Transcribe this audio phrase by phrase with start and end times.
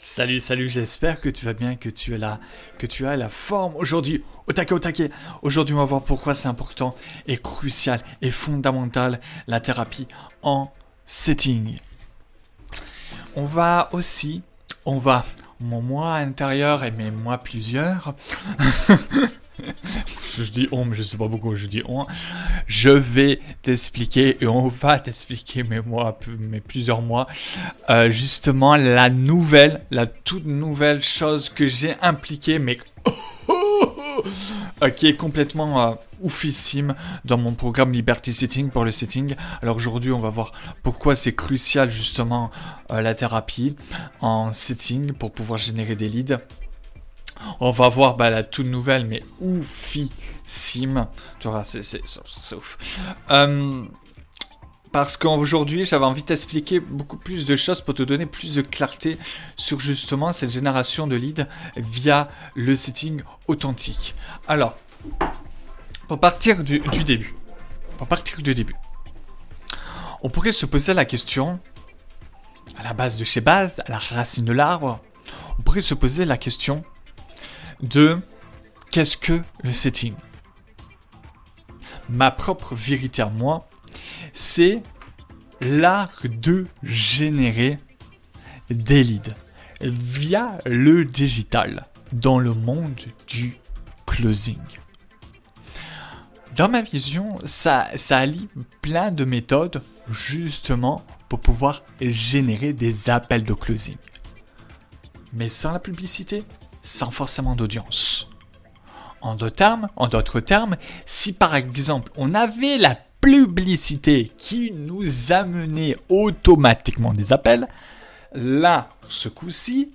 [0.00, 2.38] Salut, salut, j'espère que tu vas bien, que tu es là,
[2.78, 4.22] que tu as la forme aujourd'hui.
[4.46, 5.10] Au taquet, au taquet.
[5.42, 6.94] Aujourd'hui, on va voir pourquoi c'est important
[7.26, 10.06] et crucial et fondamental la thérapie
[10.42, 10.72] en
[11.04, 11.80] setting.
[13.34, 14.42] On va aussi,
[14.86, 15.26] on va,
[15.58, 18.14] mon moi intérieur et mes moi plusieurs.
[20.44, 22.06] je dis on, mais je sais pas beaucoup, je dis on.
[22.66, 26.18] Je vais t'expliquer et on va t'expliquer mes mois,
[26.50, 27.26] mes plusieurs mois,
[27.90, 32.78] euh, justement la nouvelle, la toute nouvelle chose que j'ai impliquée, mais
[34.82, 39.34] euh, qui est complètement euh, oufissime dans mon programme Liberty Setting pour le setting.
[39.62, 42.50] Alors aujourd'hui, on va voir pourquoi c'est crucial justement
[42.90, 43.76] la thérapie
[44.20, 46.38] en setting pour pouvoir générer des leads.
[47.60, 51.06] On va voir bah, la toute nouvelle, mais oufissime.
[51.38, 52.78] Tu vois, c'est ouf.
[53.30, 53.84] Euh,
[54.92, 58.62] parce qu'aujourd'hui, j'avais envie de t'expliquer beaucoup plus de choses pour te donner plus de
[58.62, 59.18] clarté
[59.56, 61.46] sur justement cette génération de leads
[61.76, 64.14] via le setting authentique.
[64.46, 64.76] Alors,
[66.08, 67.34] pour partir du, début,
[67.98, 68.74] pour partir du début,
[70.22, 71.60] on pourrait se poser la question,
[72.78, 75.00] à la base de chez base, à la racine de l'arbre,
[75.58, 76.82] on pourrait se poser la question
[77.80, 78.18] de
[78.90, 80.14] qu'est-ce que le setting.
[82.08, 83.68] Ma propre vérité à moi,
[84.32, 84.82] c'est
[85.60, 87.78] l'art de générer
[88.70, 89.34] des leads
[89.80, 93.56] via le digital dans le monde du
[94.06, 94.58] closing.
[96.56, 98.48] Dans ma vision, ça, ça allie
[98.82, 103.96] plein de méthodes justement pour pouvoir générer des appels de closing.
[105.34, 106.44] Mais sans la publicité,
[106.82, 108.28] sans forcément d'audience.
[109.20, 117.32] En d'autres termes, si par exemple on avait la publicité qui nous amenait automatiquement des
[117.32, 117.66] appels,
[118.32, 119.90] là, ce coup-ci,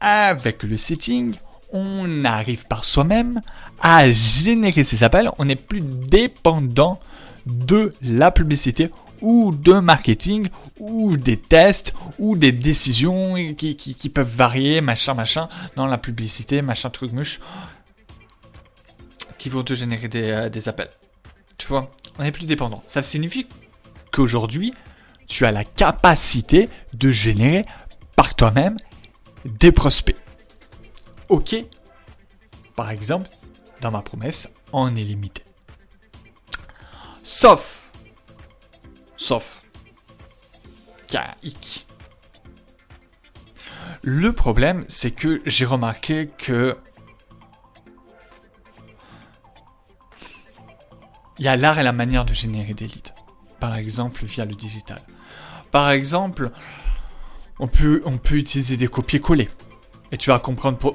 [0.00, 1.34] avec le setting,
[1.72, 3.40] on arrive par soi-même
[3.80, 5.30] à générer ces appels.
[5.38, 7.00] On n'est plus dépendant
[7.46, 8.90] de la publicité
[9.20, 10.48] ou de marketing,
[10.78, 16.90] ou des tests, ou des décisions qui, peuvent varier, machin, machin, dans la publicité, machin,
[16.90, 17.40] truc, mouche,
[19.38, 20.90] qui vont te générer des, euh, des appels.
[21.58, 22.82] Tu vois, on n'est plus dépendant.
[22.86, 23.46] Ça signifie
[24.10, 24.74] qu'aujourd'hui,
[25.26, 27.64] tu as la capacité de générer
[28.16, 28.76] par toi-même
[29.44, 30.16] des prospects.
[31.28, 31.56] Ok
[32.76, 33.28] Par exemple,
[33.80, 35.42] dans ma promesse, en illimité.
[37.22, 37.83] Sauf
[39.16, 39.64] Sauf
[41.42, 41.86] hic.
[44.02, 46.76] Le problème, c'est que j'ai remarqué que
[51.38, 53.12] il y a l'art et la manière de générer des leads.
[53.58, 55.02] Par exemple, via le digital.
[55.70, 56.50] Par exemple,
[57.58, 58.02] on peut,
[58.32, 59.48] utiliser des copier-coller.
[60.12, 60.94] Et tu vas comprendre pour,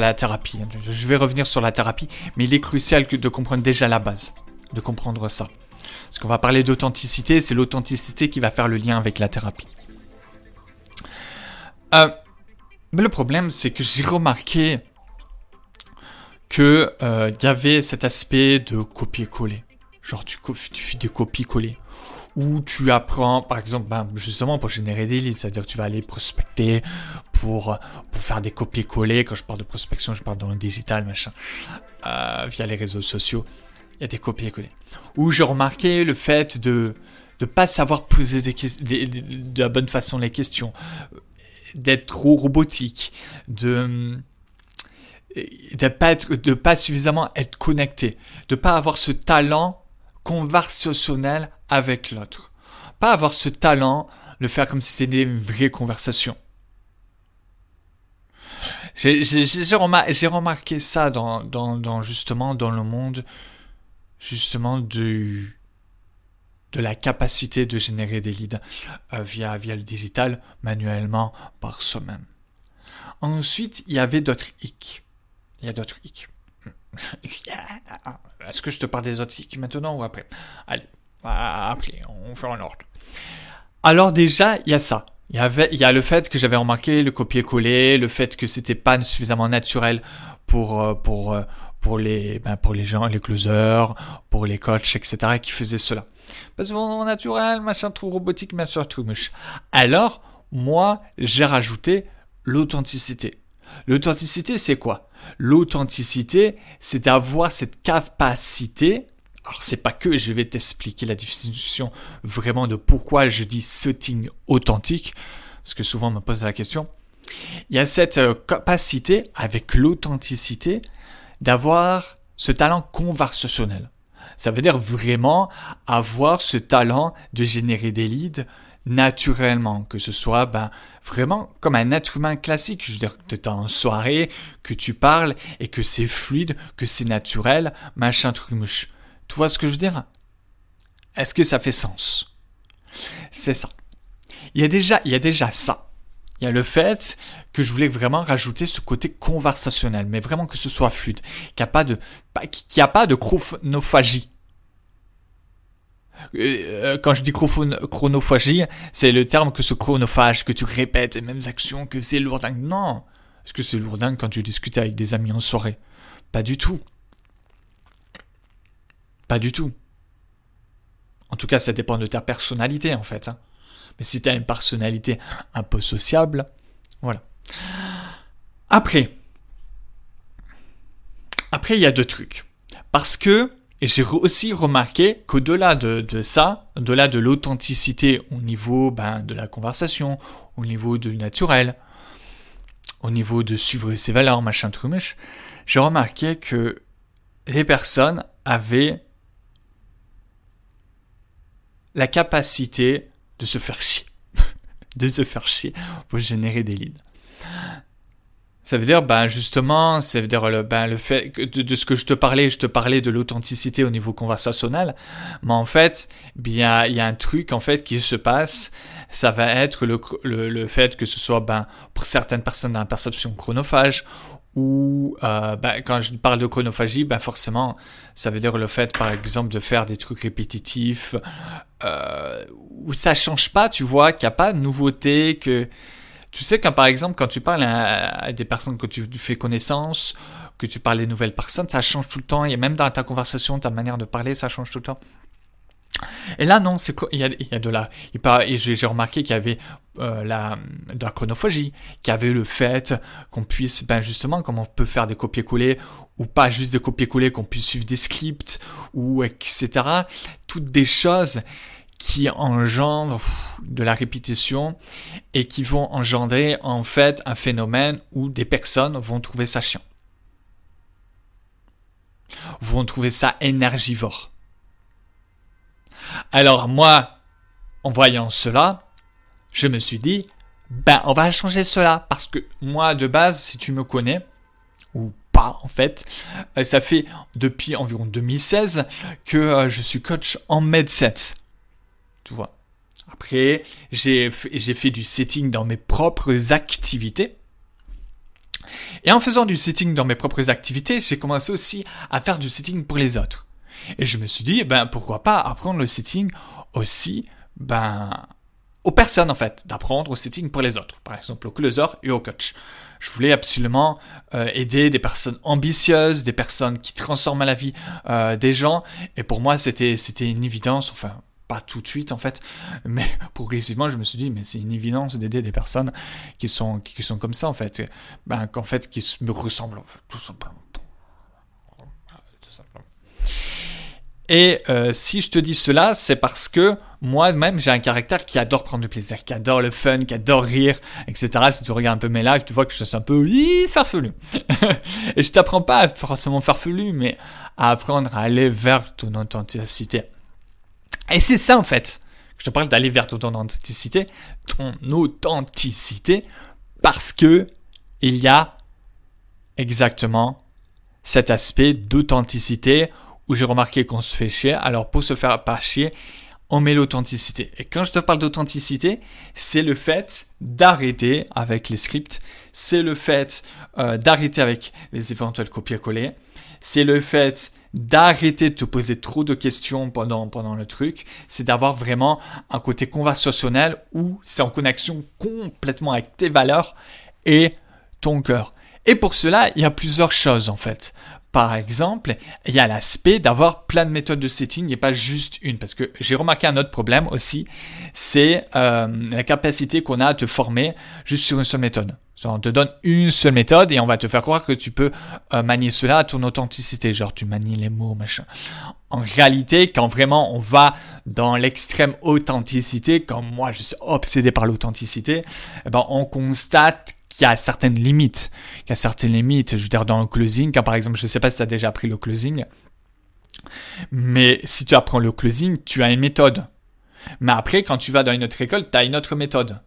[0.00, 0.60] la thérapie.
[0.82, 4.34] Je vais revenir sur la thérapie, mais il est crucial de comprendre déjà la base.
[4.72, 5.46] De comprendre ça.
[6.10, 9.68] Parce qu'on va parler d'authenticité, c'est l'authenticité qui va faire le lien avec la thérapie.
[11.94, 12.10] Euh,
[12.90, 14.80] mais le problème, c'est que j'ai remarqué
[16.48, 19.62] que euh, y avait cet aspect de copier-coller.
[20.02, 20.36] Genre tu,
[20.74, 21.76] fais des copier-coller.
[22.34, 25.84] Ou tu apprends, par exemple, ben, justement pour générer des leads, c'est-à-dire que tu vas
[25.84, 26.82] aller prospecter
[27.32, 27.78] pour,
[28.10, 29.24] pour faire des copier-coller.
[29.24, 31.30] Quand je parle de prospection, je parle dans le digital, machin,
[32.04, 33.44] euh, via les réseaux sociaux
[34.00, 34.70] il y a des copier-coller.
[35.16, 36.94] Où j'ai remarqué le fait de
[37.40, 40.72] ne pas savoir poser de la bonne façon les questions,
[41.74, 43.12] d'être trop robotique,
[43.48, 44.18] de
[45.36, 48.16] de pas de pas suffisamment être connecté,
[48.48, 49.84] de pas avoir ce talent
[50.24, 52.52] conversationnel avec l'autre,
[52.98, 54.08] pas avoir ce talent
[54.40, 56.36] de faire comme si c'était une vraie conversation.
[58.94, 63.24] J'ai remarqué ça dans, dans, justement dans le monde
[64.20, 65.42] justement de,
[66.74, 68.60] la capacité de générer des leads
[69.12, 72.24] euh, via, via le digital manuellement par soi-même.
[73.22, 75.02] Ensuite, il y avait d'autres hicks.
[75.60, 76.28] Il y a d'autres hicks.
[77.24, 80.26] Est-ce que je te parle des autres hicks maintenant ou après?
[80.66, 80.86] Allez,
[81.24, 82.78] après, on fait en ordre.
[83.82, 85.06] Alors déjà, il y a ça.
[85.30, 88.36] Il y, avait, il y a le fait que j'avais remarqué le copier-coller, le fait
[88.36, 90.02] que c'était pas suffisamment naturel
[90.46, 91.42] pour, euh, pour, euh,
[91.80, 93.94] pour les, ben pour les gens, les closers,
[94.28, 96.06] pour les coachs, etc., qui faisaient cela.
[96.56, 99.32] Parce que naturel, machin tout robotique, machin tout mouche.
[99.72, 100.22] Alors,
[100.52, 102.06] moi, j'ai rajouté
[102.44, 103.40] l'authenticité.
[103.86, 105.08] L'authenticité, c'est quoi?
[105.38, 109.06] L'authenticité, c'est d'avoir cette capacité.
[109.44, 111.90] Alors, c'est pas que je vais t'expliquer la définition
[112.22, 115.14] vraiment de pourquoi je dis setting authentique.
[115.62, 116.88] parce que souvent on me pose la question,
[117.68, 120.82] il y a cette euh, capacité avec l'authenticité
[121.40, 123.90] d'avoir ce talent conversationnel.
[124.36, 125.50] Ça veut dire vraiment
[125.86, 128.44] avoir ce talent de générer des leads
[128.86, 130.70] naturellement, que ce soit ben,
[131.04, 132.84] vraiment comme un être humain classique.
[132.86, 134.30] Je veux dire, que tu es en soirée,
[134.62, 138.58] que tu parles et que c'est fluide, que c'est naturel, machin truc
[139.28, 140.04] Tu vois ce que je veux dire?
[141.16, 142.36] Est-ce que ça fait sens?
[143.30, 143.68] C'est ça.
[144.54, 145.90] Il y, a déjà, il y a déjà ça.
[146.40, 147.18] Il y a le fait
[147.52, 151.60] que je voulais vraiment rajouter ce côté conversationnel, mais vraiment que ce soit fluide, qu'il
[151.60, 151.98] n'y a pas de,
[152.50, 154.30] qu'il a pas de chronophagie.
[156.34, 161.20] Euh, quand je dis chronophagie, c'est le terme que ce chronophage, que tu répètes les
[161.22, 162.58] mêmes actions, que c'est lourdingue.
[162.58, 163.02] Non.
[163.44, 165.78] Est-ce que c'est lourdingue quand tu discutes avec des amis en soirée
[166.30, 166.80] Pas du tout.
[169.28, 169.72] Pas du tout.
[171.30, 173.28] En tout cas, ça dépend de ta personnalité, en fait.
[173.28, 173.38] Hein.
[173.98, 175.18] Mais si tu as une personnalité
[175.54, 176.46] un peu sociable,
[177.02, 177.22] voilà.
[178.68, 179.10] Après,
[181.52, 182.44] après, il y a deux trucs.
[182.92, 183.52] Parce que,
[183.82, 190.18] j'ai aussi remarqué qu'au-delà de, ça, au-delà de l'authenticité au niveau ben, de la conversation,
[190.56, 191.74] au niveau du naturel,
[193.00, 195.16] au niveau de suivre ses valeurs, machin trumuche,
[195.64, 196.82] j'ai remarqué que
[197.46, 199.02] les personnes avaient
[201.94, 203.08] la capacité
[203.38, 204.04] de se faire chier.
[204.96, 205.72] de se faire chier
[206.08, 207.02] pour générer des leads.
[208.62, 211.96] Ça veut dire, ben justement, ça veut dire le, ben, le fait de, ce que
[211.96, 214.94] je te parlais, je te parlais de l'authenticité au niveau conversationnel,
[215.42, 218.70] mais en fait, bien, il y a un truc en fait qui se passe.
[219.08, 222.86] Ça va être le, le, fait que ce soit, ben, pour certaines personnes dans la
[222.86, 224.04] perception chronophage,
[224.56, 227.76] ou euh, ben, quand je parle de chronophagie, ben forcément,
[228.14, 231.14] ça veut dire le fait, par exemple, de faire des trucs répétitifs,
[231.84, 235.68] euh, où ça change pas, tu vois, qu'il n'y a pas de nouveauté, que
[236.30, 240.14] tu sais quand par exemple quand tu parles à, des personnes que tu fais connaissance,
[240.58, 243.02] que tu parles des nouvelles personnes, ça change tout le temps, et même dans ta
[243.02, 245.00] conversation, ta manière de parler, ça change tout le temps.
[246.38, 247.90] Et là, non, c'est il y a, de la,
[248.46, 249.58] j'ai remarqué qu'il y avait
[249.98, 250.56] euh, la,
[250.94, 251.72] de la chronophagie,
[252.02, 252.94] qu'il y avait le fait
[253.30, 255.78] qu'on puisse, ben justement, comme on peut faire des copier-coller
[256.18, 258.60] ou pas juste des copier-coller, qu'on puisse suivre des scripts
[258.94, 259.68] ou etc.
[260.46, 261.40] Toutes des choses
[262.00, 263.20] qui engendrent
[263.62, 264.76] de la répétition
[265.34, 269.82] et qui vont engendrer en fait un phénomène où des personnes vont trouver ça chiant.
[272.62, 274.32] Vont trouver ça énergivore.
[276.32, 277.18] Alors moi,
[277.84, 278.88] en voyant cela,
[279.52, 280.26] je me suis dit,
[280.70, 284.26] ben on va changer cela parce que moi de base, si tu me connais,
[284.94, 286.02] ou pas en fait,
[286.56, 287.04] euh, ça fait
[287.36, 288.86] depuis environ 2016
[289.26, 291.34] que euh, je suis coach en medset.
[293.12, 297.36] Après, j'ai fait du setting dans mes propres activités.
[299.04, 302.48] Et en faisant du setting dans mes propres activités, j'ai commencé aussi à faire du
[302.48, 303.46] setting pour les autres.
[303.98, 306.30] Et je me suis dit, ben pourquoi pas apprendre le setting
[306.74, 308.10] aussi, ben
[308.84, 312.10] aux personnes en fait, d'apprendre au setting pour les autres, par exemple au closer et
[312.10, 312.54] au coach.
[312.98, 313.98] Je voulais absolument
[314.34, 317.72] euh, aider des personnes ambitieuses, des personnes qui transforment la vie
[318.08, 318.82] euh, des gens,
[319.16, 322.40] et pour moi c'était c'était une évidence, enfin pas tout de suite en fait,
[322.84, 325.90] mais progressivement je me suis dit mais c'est une évidence d'aider des personnes
[326.38, 327.90] qui sont qui sont comme ça en fait,
[328.28, 330.54] ben qu'en fait qui me ressemblent tout simplement.
[334.32, 338.38] Et euh, si je te dis cela, c'est parce que moi-même, j'ai un caractère qui
[338.38, 340.78] adore prendre du plaisir, qui adore le fun, qui adore rire,
[341.08, 341.30] etc.
[341.50, 343.26] Si tu regardes un peu mes lives, tu vois que je suis un peu
[343.66, 344.12] farfelu.
[345.16, 347.18] et je t'apprends pas à être forcément farfelu, mais
[347.56, 350.04] à apprendre à aller vers ton authenticité.
[351.10, 352.00] Et c'est ça en fait.
[352.38, 354.06] Je te parle d'aller vers ton authenticité,
[354.56, 356.24] ton authenticité,
[356.82, 357.46] parce que
[358.00, 358.56] il y a
[359.58, 360.42] exactement
[361.02, 362.90] cet aspect d'authenticité
[363.28, 364.54] où j'ai remarqué qu'on se fait chier.
[364.54, 365.92] Alors pour se faire pas chier,
[366.48, 367.52] on met l'authenticité.
[367.58, 369.00] Et quand je te parle d'authenticité,
[369.34, 372.20] c'est le fait d'arrêter avec les scripts,
[372.52, 373.42] c'est le fait
[373.78, 376.12] euh, d'arrêter avec les éventuels copier-coller,
[376.60, 381.72] c'est le fait d'arrêter de te poser trop de questions pendant, le truc, c'est d'avoir
[381.72, 386.74] vraiment un côté conversationnel où c'est en connexion complètement avec tes valeurs
[387.26, 387.52] et
[388.00, 388.54] ton cœur.
[388.86, 390.94] Et pour cela, il y a plusieurs choses en fait.
[391.32, 395.38] Par exemple, il y a l'aspect d'avoir plein de méthodes de setting et pas juste
[395.42, 395.58] une.
[395.58, 397.46] Parce que j'ai remarqué un autre problème aussi,
[397.92, 400.74] c'est euh, la capacité qu'on a à te former
[401.04, 404.06] juste sur une seule méthode On te donne une seule méthode et on va te
[404.06, 404.90] faire croire que tu peux
[405.32, 406.92] euh, manier cela à ton authenticité.
[406.92, 408.24] Genre, tu manies les mots, machin.
[408.90, 410.74] En réalité, quand vraiment on va
[411.06, 415.22] dans l'extrême authenticité, comme moi je suis obsédé par l'authenticité,
[415.64, 418.30] eh ben, on constate qu'il y a certaines limites.
[418.60, 419.56] Qu'il y a certaines limites.
[419.56, 421.46] Je veux dire, dans le closing, quand par exemple, je sais pas si tu as
[421.46, 422.44] déjà appris le closing,
[423.92, 426.44] mais si tu apprends le closing, tu as une méthode.
[427.20, 429.58] Mais après, quand tu vas dans une autre école, tu as une autre méthode.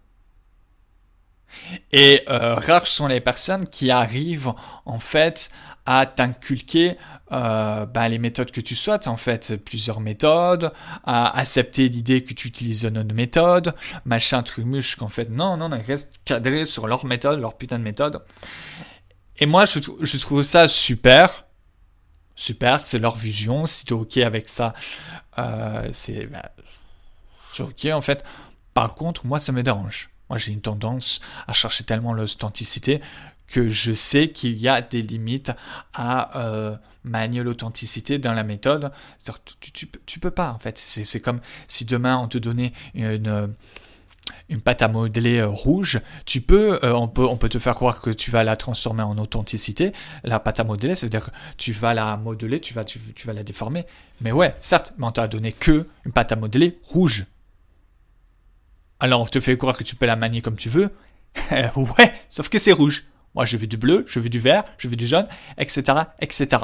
[1.91, 4.53] Et euh, rares sont les personnes qui arrivent
[4.85, 5.51] en fait
[5.85, 6.97] à t'inculquer
[7.31, 10.71] euh, ben, les méthodes que tu souhaites, en fait, plusieurs méthodes,
[11.03, 13.73] à accepter l'idée que tu utilises une autre méthode,
[14.05, 14.65] machin, truc,
[14.97, 18.23] qu'en fait, non, non, ils restent cadrés sur leur méthode, leur putain de méthode.
[19.37, 21.45] Et moi, je, trouve ça super.
[22.35, 23.65] Super, c'est leur vision.
[23.65, 24.73] Si tu es OK avec ça,
[25.37, 26.41] euh, c'est ben,
[27.59, 28.23] OK en fait.
[28.73, 30.12] Par contre, moi, ça me dérange.
[30.33, 33.01] Moi, j'ai une tendance à chercher tellement l'authenticité
[33.45, 35.51] que je sais qu'il y a des limites
[35.93, 38.91] à euh, manier l'authenticité dans la méthode.
[39.59, 40.79] Tu, tu, peux pas, en fait.
[40.79, 43.53] C'est comme si demain on te donnait une,
[44.49, 47.75] une pâte à modeler euh, rouge, tu peux, euh, on peut, on peut te faire
[47.75, 49.93] croire que tu vas la transformer en authenticité.
[50.23, 52.99] La pâte à modeler, ça veut dire que tu vas la modeler, tu vas, tu
[53.27, 53.85] vas la déformer.
[54.19, 57.27] Mais ouais, certes, mais on t'a donné que une pâte à modeler rouge.
[59.03, 60.89] Alors on te fait croire que tu peux la manier comme tu veux.
[61.51, 63.03] ouais, sauf que c'est rouge.
[63.35, 66.03] Moi je veux du bleu, je veux du vert, je veux du jaune, etc.
[66.21, 66.63] etc.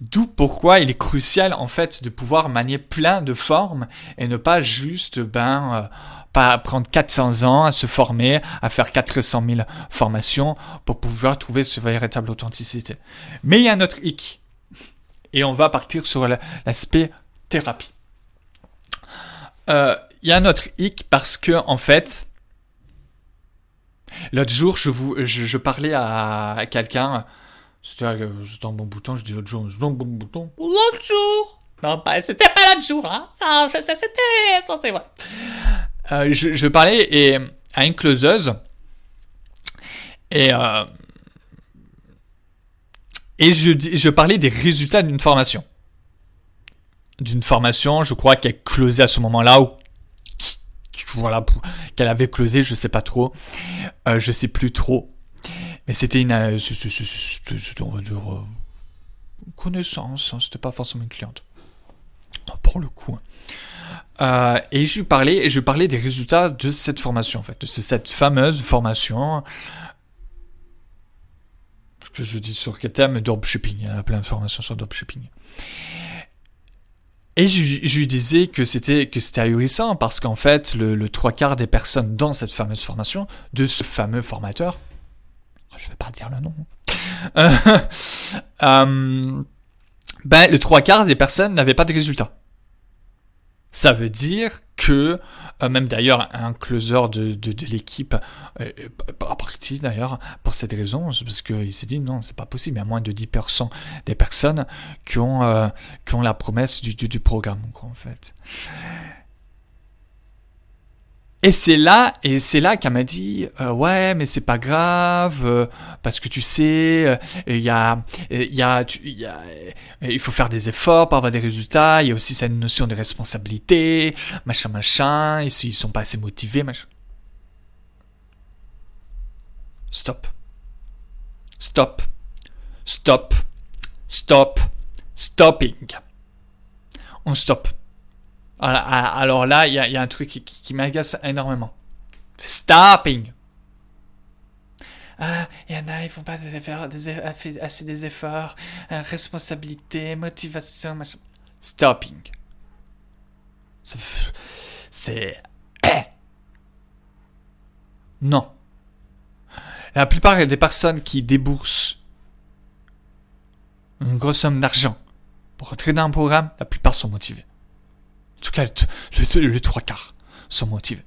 [0.00, 4.38] D'où pourquoi il est crucial en fait de pouvoir manier plein de formes et ne
[4.38, 5.82] pas juste ben euh,
[6.32, 10.56] pas prendre 400 ans à se former, à faire 400 000 formations
[10.86, 12.96] pour pouvoir trouver ce véritable authenticité.
[13.42, 14.40] Mais il y a un autre hic
[15.34, 17.10] et on va partir sur l'aspect
[17.50, 17.92] thérapie.
[19.68, 19.94] Euh,
[20.24, 22.26] il y a un autre hic parce que, en fait,
[24.32, 27.26] l'autre jour, je, vous, je, parlais à, quelqu'un.
[27.82, 30.50] C'était un bon bouton, je dis l'autre jour, c'était un bon bouton.
[30.56, 31.62] L'autre jour?
[31.82, 33.28] Non, pas, c'était pas l'autre jour, hein.
[33.38, 34.66] Ça, ça, ça c'était.
[34.66, 35.02] Ça, c'est vrai.
[36.12, 37.38] Euh, je, je, parlais et,
[37.74, 38.54] à une closeuse.
[40.30, 40.54] Et.
[40.54, 40.86] Euh,
[43.38, 45.64] et je, je parlais des résultats d'une formation.
[47.20, 49.70] D'une formation, je crois qu'elle closait à ce moment-là, ou
[51.14, 51.44] voilà,
[51.96, 53.32] qu'elle avait closé, je sais pas trop,
[54.08, 55.10] euh, je sais plus trop.
[55.86, 58.40] Mais c'était une, euh, euh,
[59.56, 61.44] connaissance, hein, c'était pas forcément une cliente.
[62.62, 63.18] Pour le coup.
[64.18, 64.60] Hein.
[64.72, 68.08] et je lui parlais, je parlais des résultats de cette formation, en fait, de cette
[68.08, 69.42] fameuse formation.
[72.12, 73.76] que je dis sur quel thème Dropshipping.
[73.80, 75.28] Il y a plein de formations sur dropshipping.
[77.36, 81.56] Et je, lui disais que c'était que c'était ahurissant parce qu'en fait, le, trois quarts
[81.56, 84.78] des personnes dans cette fameuse formation, de ce fameux formateur,
[85.76, 86.54] je ne vais pas dire le nom,
[88.62, 89.42] euh,
[90.24, 92.36] ben, le trois quarts des personnes n'avaient pas de résultats.
[93.72, 95.20] Ça veut dire que
[95.62, 98.16] même d'ailleurs, un closer de, de, l'équipe
[98.60, 98.70] euh,
[99.20, 102.80] a parti d'ailleurs pour cette raison, parce qu'il s'est dit non, c'est pas possible, il
[102.80, 103.68] y a moins de 10%
[104.06, 104.66] des personnes
[105.04, 105.68] qui ont, euh,
[106.04, 108.34] qui la promesse du, programme, en fait.
[111.44, 115.44] Et c'est là, et c'est là qu'elle m'a dit, euh, ouais, mais c'est pas grave,
[115.44, 115.66] euh,
[116.02, 118.82] parce que tu sais, euh, il y a, il y a,
[120.00, 122.02] il faut faire des efforts pour avoir des résultats.
[122.02, 125.40] Il y a aussi cette notion de responsabilité, machin, machin.
[125.40, 126.86] Et s'ils sont pas assez motivés, machin.
[129.90, 130.26] Stop.
[131.58, 132.00] Stop.
[132.86, 133.34] Stop.
[134.08, 134.60] Stop.
[135.14, 135.74] Stopping.
[137.26, 137.68] On stop.
[138.58, 141.74] Alors là, il y, a un truc qui, m'agace énormément.
[142.38, 143.32] Stopping.
[145.18, 146.88] Ah, il y en a, ils font pas des efforts,
[147.60, 148.56] assez des efforts,
[148.90, 151.18] euh, responsabilité, motivation, machin.
[151.60, 152.18] Stopping.
[154.90, 155.42] C'est.
[158.22, 158.50] Non.
[159.94, 161.98] La plupart des personnes qui déboursent
[164.00, 164.96] une grosse somme d'argent
[165.58, 167.44] pour entrer dans un programme, la plupart sont motivés
[168.44, 168.64] tout cas,
[169.36, 170.14] le, trois quarts
[170.48, 171.02] sont motivés.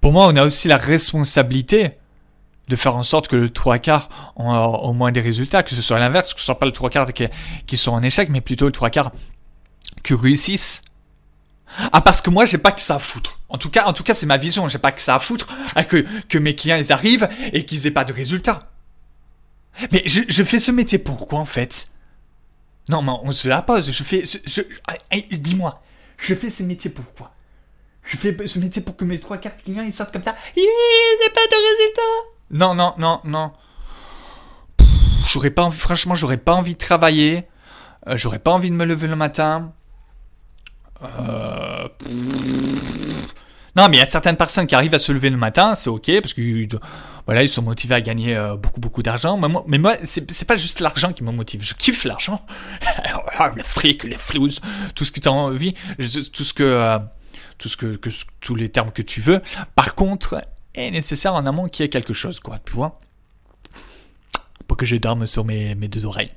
[0.00, 1.92] Pour moi, on a aussi la responsabilité
[2.68, 5.82] de faire en sorte que le trois quarts ont au moins des résultats, que ce
[5.82, 8.64] soit l'inverse, que ce soit pas le trois quarts qui, sont en échec, mais plutôt
[8.64, 9.12] le trois quarts
[10.02, 10.82] qui réussissent.
[11.92, 13.40] Ah, parce que moi, j'ai pas que ça à foutre.
[13.48, 14.66] En tout cas, en c'est ma vision.
[14.66, 15.46] J'ai pas que ça à foutre
[15.88, 18.70] que, que mes clients, ils arrivent et qu'ils aient pas de résultats.
[19.92, 21.88] Mais je, fais ce métier pourquoi en fait?
[22.88, 23.90] Non, mais on se la pose.
[23.90, 24.24] Je fais.
[24.24, 25.82] Je, dis-moi,
[26.18, 27.32] Je fais ce métier pourquoi?
[28.04, 30.34] Je fais ce métier pour que mes trois cartes clients ils sortent comme ça.
[30.56, 32.30] N'y a pas de résultat.
[32.50, 33.52] Non, non, non, non.
[35.28, 37.46] J'aurais pas envie, franchement, j'aurais pas envie de travailler.
[38.08, 39.72] Euh, j'aurais pas envie de me lever le matin.
[41.02, 41.88] Euh...
[43.76, 45.90] Non, mais il y a certaines personnes qui arrivent à se lever le matin, c'est
[45.90, 46.66] ok, parce que
[47.26, 49.40] voilà, ils sont motivés à gagner euh, beaucoup, beaucoup d'argent.
[49.66, 51.62] Mais moi, c'est pas juste l'argent qui me motive.
[51.62, 52.44] Je kiffe l'argent.
[53.56, 54.48] le fric, les flous,
[54.94, 56.98] tout ce que tu as envie, tout ce que, euh,
[57.58, 57.98] tout ce que,
[58.40, 59.42] tous les termes que tu veux.
[59.74, 62.98] Par contre, est nécessaire en amont qu'il y ait quelque chose, quoi, tu vois.
[64.66, 66.30] Pour que je dorme sur mes deux oreilles.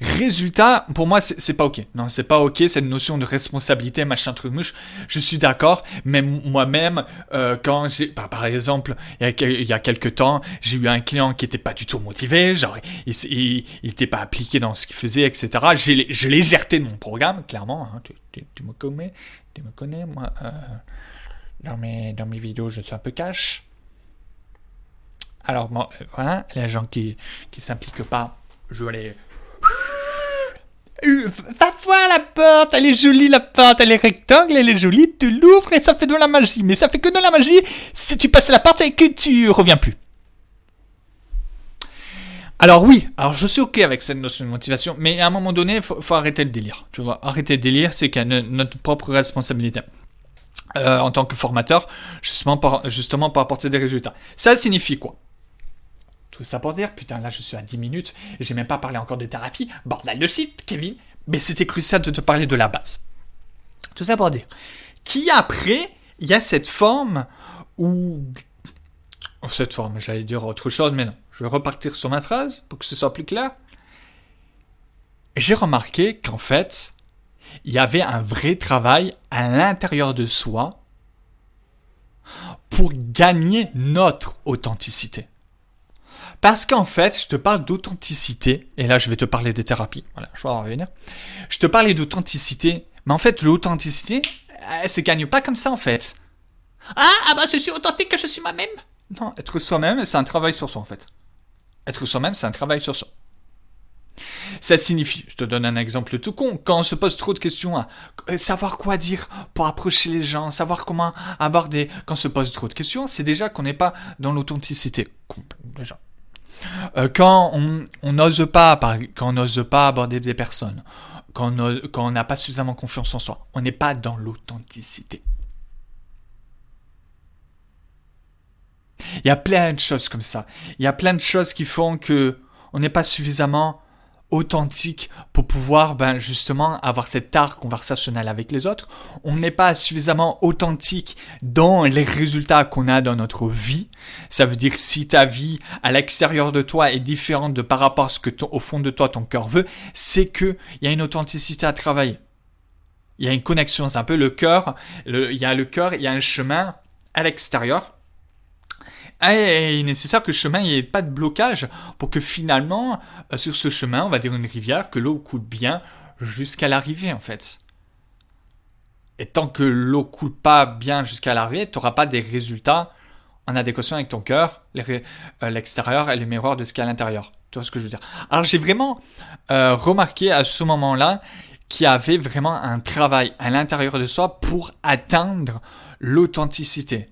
[0.00, 1.82] Résultat, pour moi, c'est pas ok.
[1.94, 2.64] Non, c'est pas ok.
[2.68, 4.74] Cette notion de responsabilité, machin truc mouche,
[5.08, 5.84] je suis d'accord.
[6.04, 9.26] Mais moi-même, euh, quand j'ai, bah, par exemple, il
[9.68, 12.76] y, a, quelques temps, j'ai eu un client qui était pas du tout motivé, genre,
[13.06, 15.50] il, il, était pas appliqué dans ce qu'il faisait, etc.
[15.76, 17.88] J'ai je légèreté de mon programme, clairement.
[17.94, 18.02] Hein.
[18.32, 19.12] tu, me connais,
[19.54, 20.32] tu me connais, moi.
[20.42, 20.50] Euh,
[21.62, 23.64] dans mes dans mes vidéos, je suis un peu cash.
[25.44, 27.16] Alors bon, voilà, les gens qui
[27.50, 28.36] qui s'impliquent pas,
[28.70, 29.16] je vais les
[31.02, 35.12] Va voir la porte, elle est jolie la porte, elle est rectangle, elle est jolie,
[35.18, 36.62] tu l'ouvres et ça fait de la magie.
[36.62, 37.60] Mais ça fait que de la magie
[37.92, 39.96] si tu passes la porte et que tu reviens plus.
[42.60, 45.52] Alors oui, alors je suis ok avec cette notion de motivation, mais à un moment
[45.52, 46.86] donné, il faut, arrêter le délire.
[46.92, 49.80] Tu vois, arrêter le délire, c'est qu'il y a notre propre responsabilité.
[50.76, 51.88] Euh, en tant que formateur,
[52.22, 54.14] justement, justement pour apporter des résultats.
[54.36, 55.16] Ça signifie quoi?
[56.32, 58.98] Tout ça pour dire, putain, là je suis à 10 minutes, j'ai même pas parlé
[58.98, 59.70] encore de thérapie.
[59.84, 60.96] Bordel de site, Kevin.
[61.28, 63.04] Mais c'était crucial de te parler de la base.
[63.94, 64.46] Tout ça pour dire.
[65.04, 67.26] Qui après, il y a cette forme
[67.78, 68.24] où.
[69.48, 71.12] Cette forme, j'allais dire autre chose, mais non.
[71.32, 73.50] Je vais repartir sur ma phrase pour que ce soit plus clair.
[75.36, 76.94] J'ai remarqué qu'en fait,
[77.64, 80.70] il y avait un vrai travail à l'intérieur de soi
[82.70, 85.28] pour gagner notre authenticité.
[86.42, 90.04] Parce qu'en fait, je te parle d'authenticité, et là je vais te parler des thérapies,
[90.14, 90.88] voilà, je vais en revenir.
[91.48, 94.22] Je te parlais d'authenticité, mais en fait l'authenticité,
[94.82, 96.16] elle se gagne pas comme ça en fait.
[96.96, 98.66] Ah, ah bah je suis authentique que je suis moi-même
[99.20, 101.06] Non, être soi-même, c'est un travail sur soi en fait.
[101.86, 103.06] Être soi-même, c'est un travail sur soi.
[104.60, 107.38] Ça signifie, je te donne un exemple tout con, quand on se pose trop de
[107.38, 107.86] questions à
[108.30, 112.50] euh, savoir quoi dire pour approcher les gens, savoir comment aborder, quand on se pose
[112.50, 115.06] trop de questions, c'est déjà qu'on n'est pas dans l'authenticité.
[115.76, 116.00] Déjà.
[116.96, 117.52] Euh, quand
[118.02, 118.78] on n'ose pas,
[119.14, 120.82] quand on n'ose pas aborder des personnes,
[121.32, 121.54] quand
[121.96, 125.22] on n'a pas suffisamment confiance en soi, on n'est pas dans l'authenticité.
[129.24, 130.46] Il y a plein de choses comme ça.
[130.78, 132.38] Il y a plein de choses qui font que
[132.72, 133.81] on n'est pas suffisamment
[134.32, 138.88] authentique pour pouvoir ben, justement avoir cet art conversationnel avec les autres.
[139.22, 143.88] On n'est pas suffisamment authentique dans les résultats qu'on a dans notre vie.
[144.30, 148.06] Ça veut dire si ta vie à l'extérieur de toi est différente de par rapport
[148.06, 150.90] à ce que au fond de toi ton cœur veut, c'est que il y a
[150.90, 152.18] une authenticité à travailler.
[153.18, 154.74] Il y a une connexion, c'est un peu le cœur.
[155.06, 156.74] il y a le cœur, il y a un chemin
[157.14, 157.92] à l'extérieur
[159.22, 163.00] est nécessaire que le chemin, il n'y ait pas de blocage pour que finalement,
[163.32, 165.82] euh, sur ce chemin, on va dire une rivière, que l'eau coule bien
[166.20, 167.60] jusqu'à l'arrivée en fait.
[169.18, 172.92] Et tant que l'eau coule pas bien jusqu'à l'arrivée, tu n'auras pas des résultats
[173.46, 176.88] en adéquation avec ton cœur, euh, l'extérieur et les miroirs de ce qu'il y a
[176.88, 177.32] à l'intérieur.
[177.50, 178.00] Tu vois ce que je veux dire?
[178.30, 179.00] Alors j'ai vraiment
[179.50, 181.22] euh, remarqué à ce moment-là
[181.68, 185.60] qu'il y avait vraiment un travail à l'intérieur de soi pour atteindre
[186.00, 187.08] l'authenticité.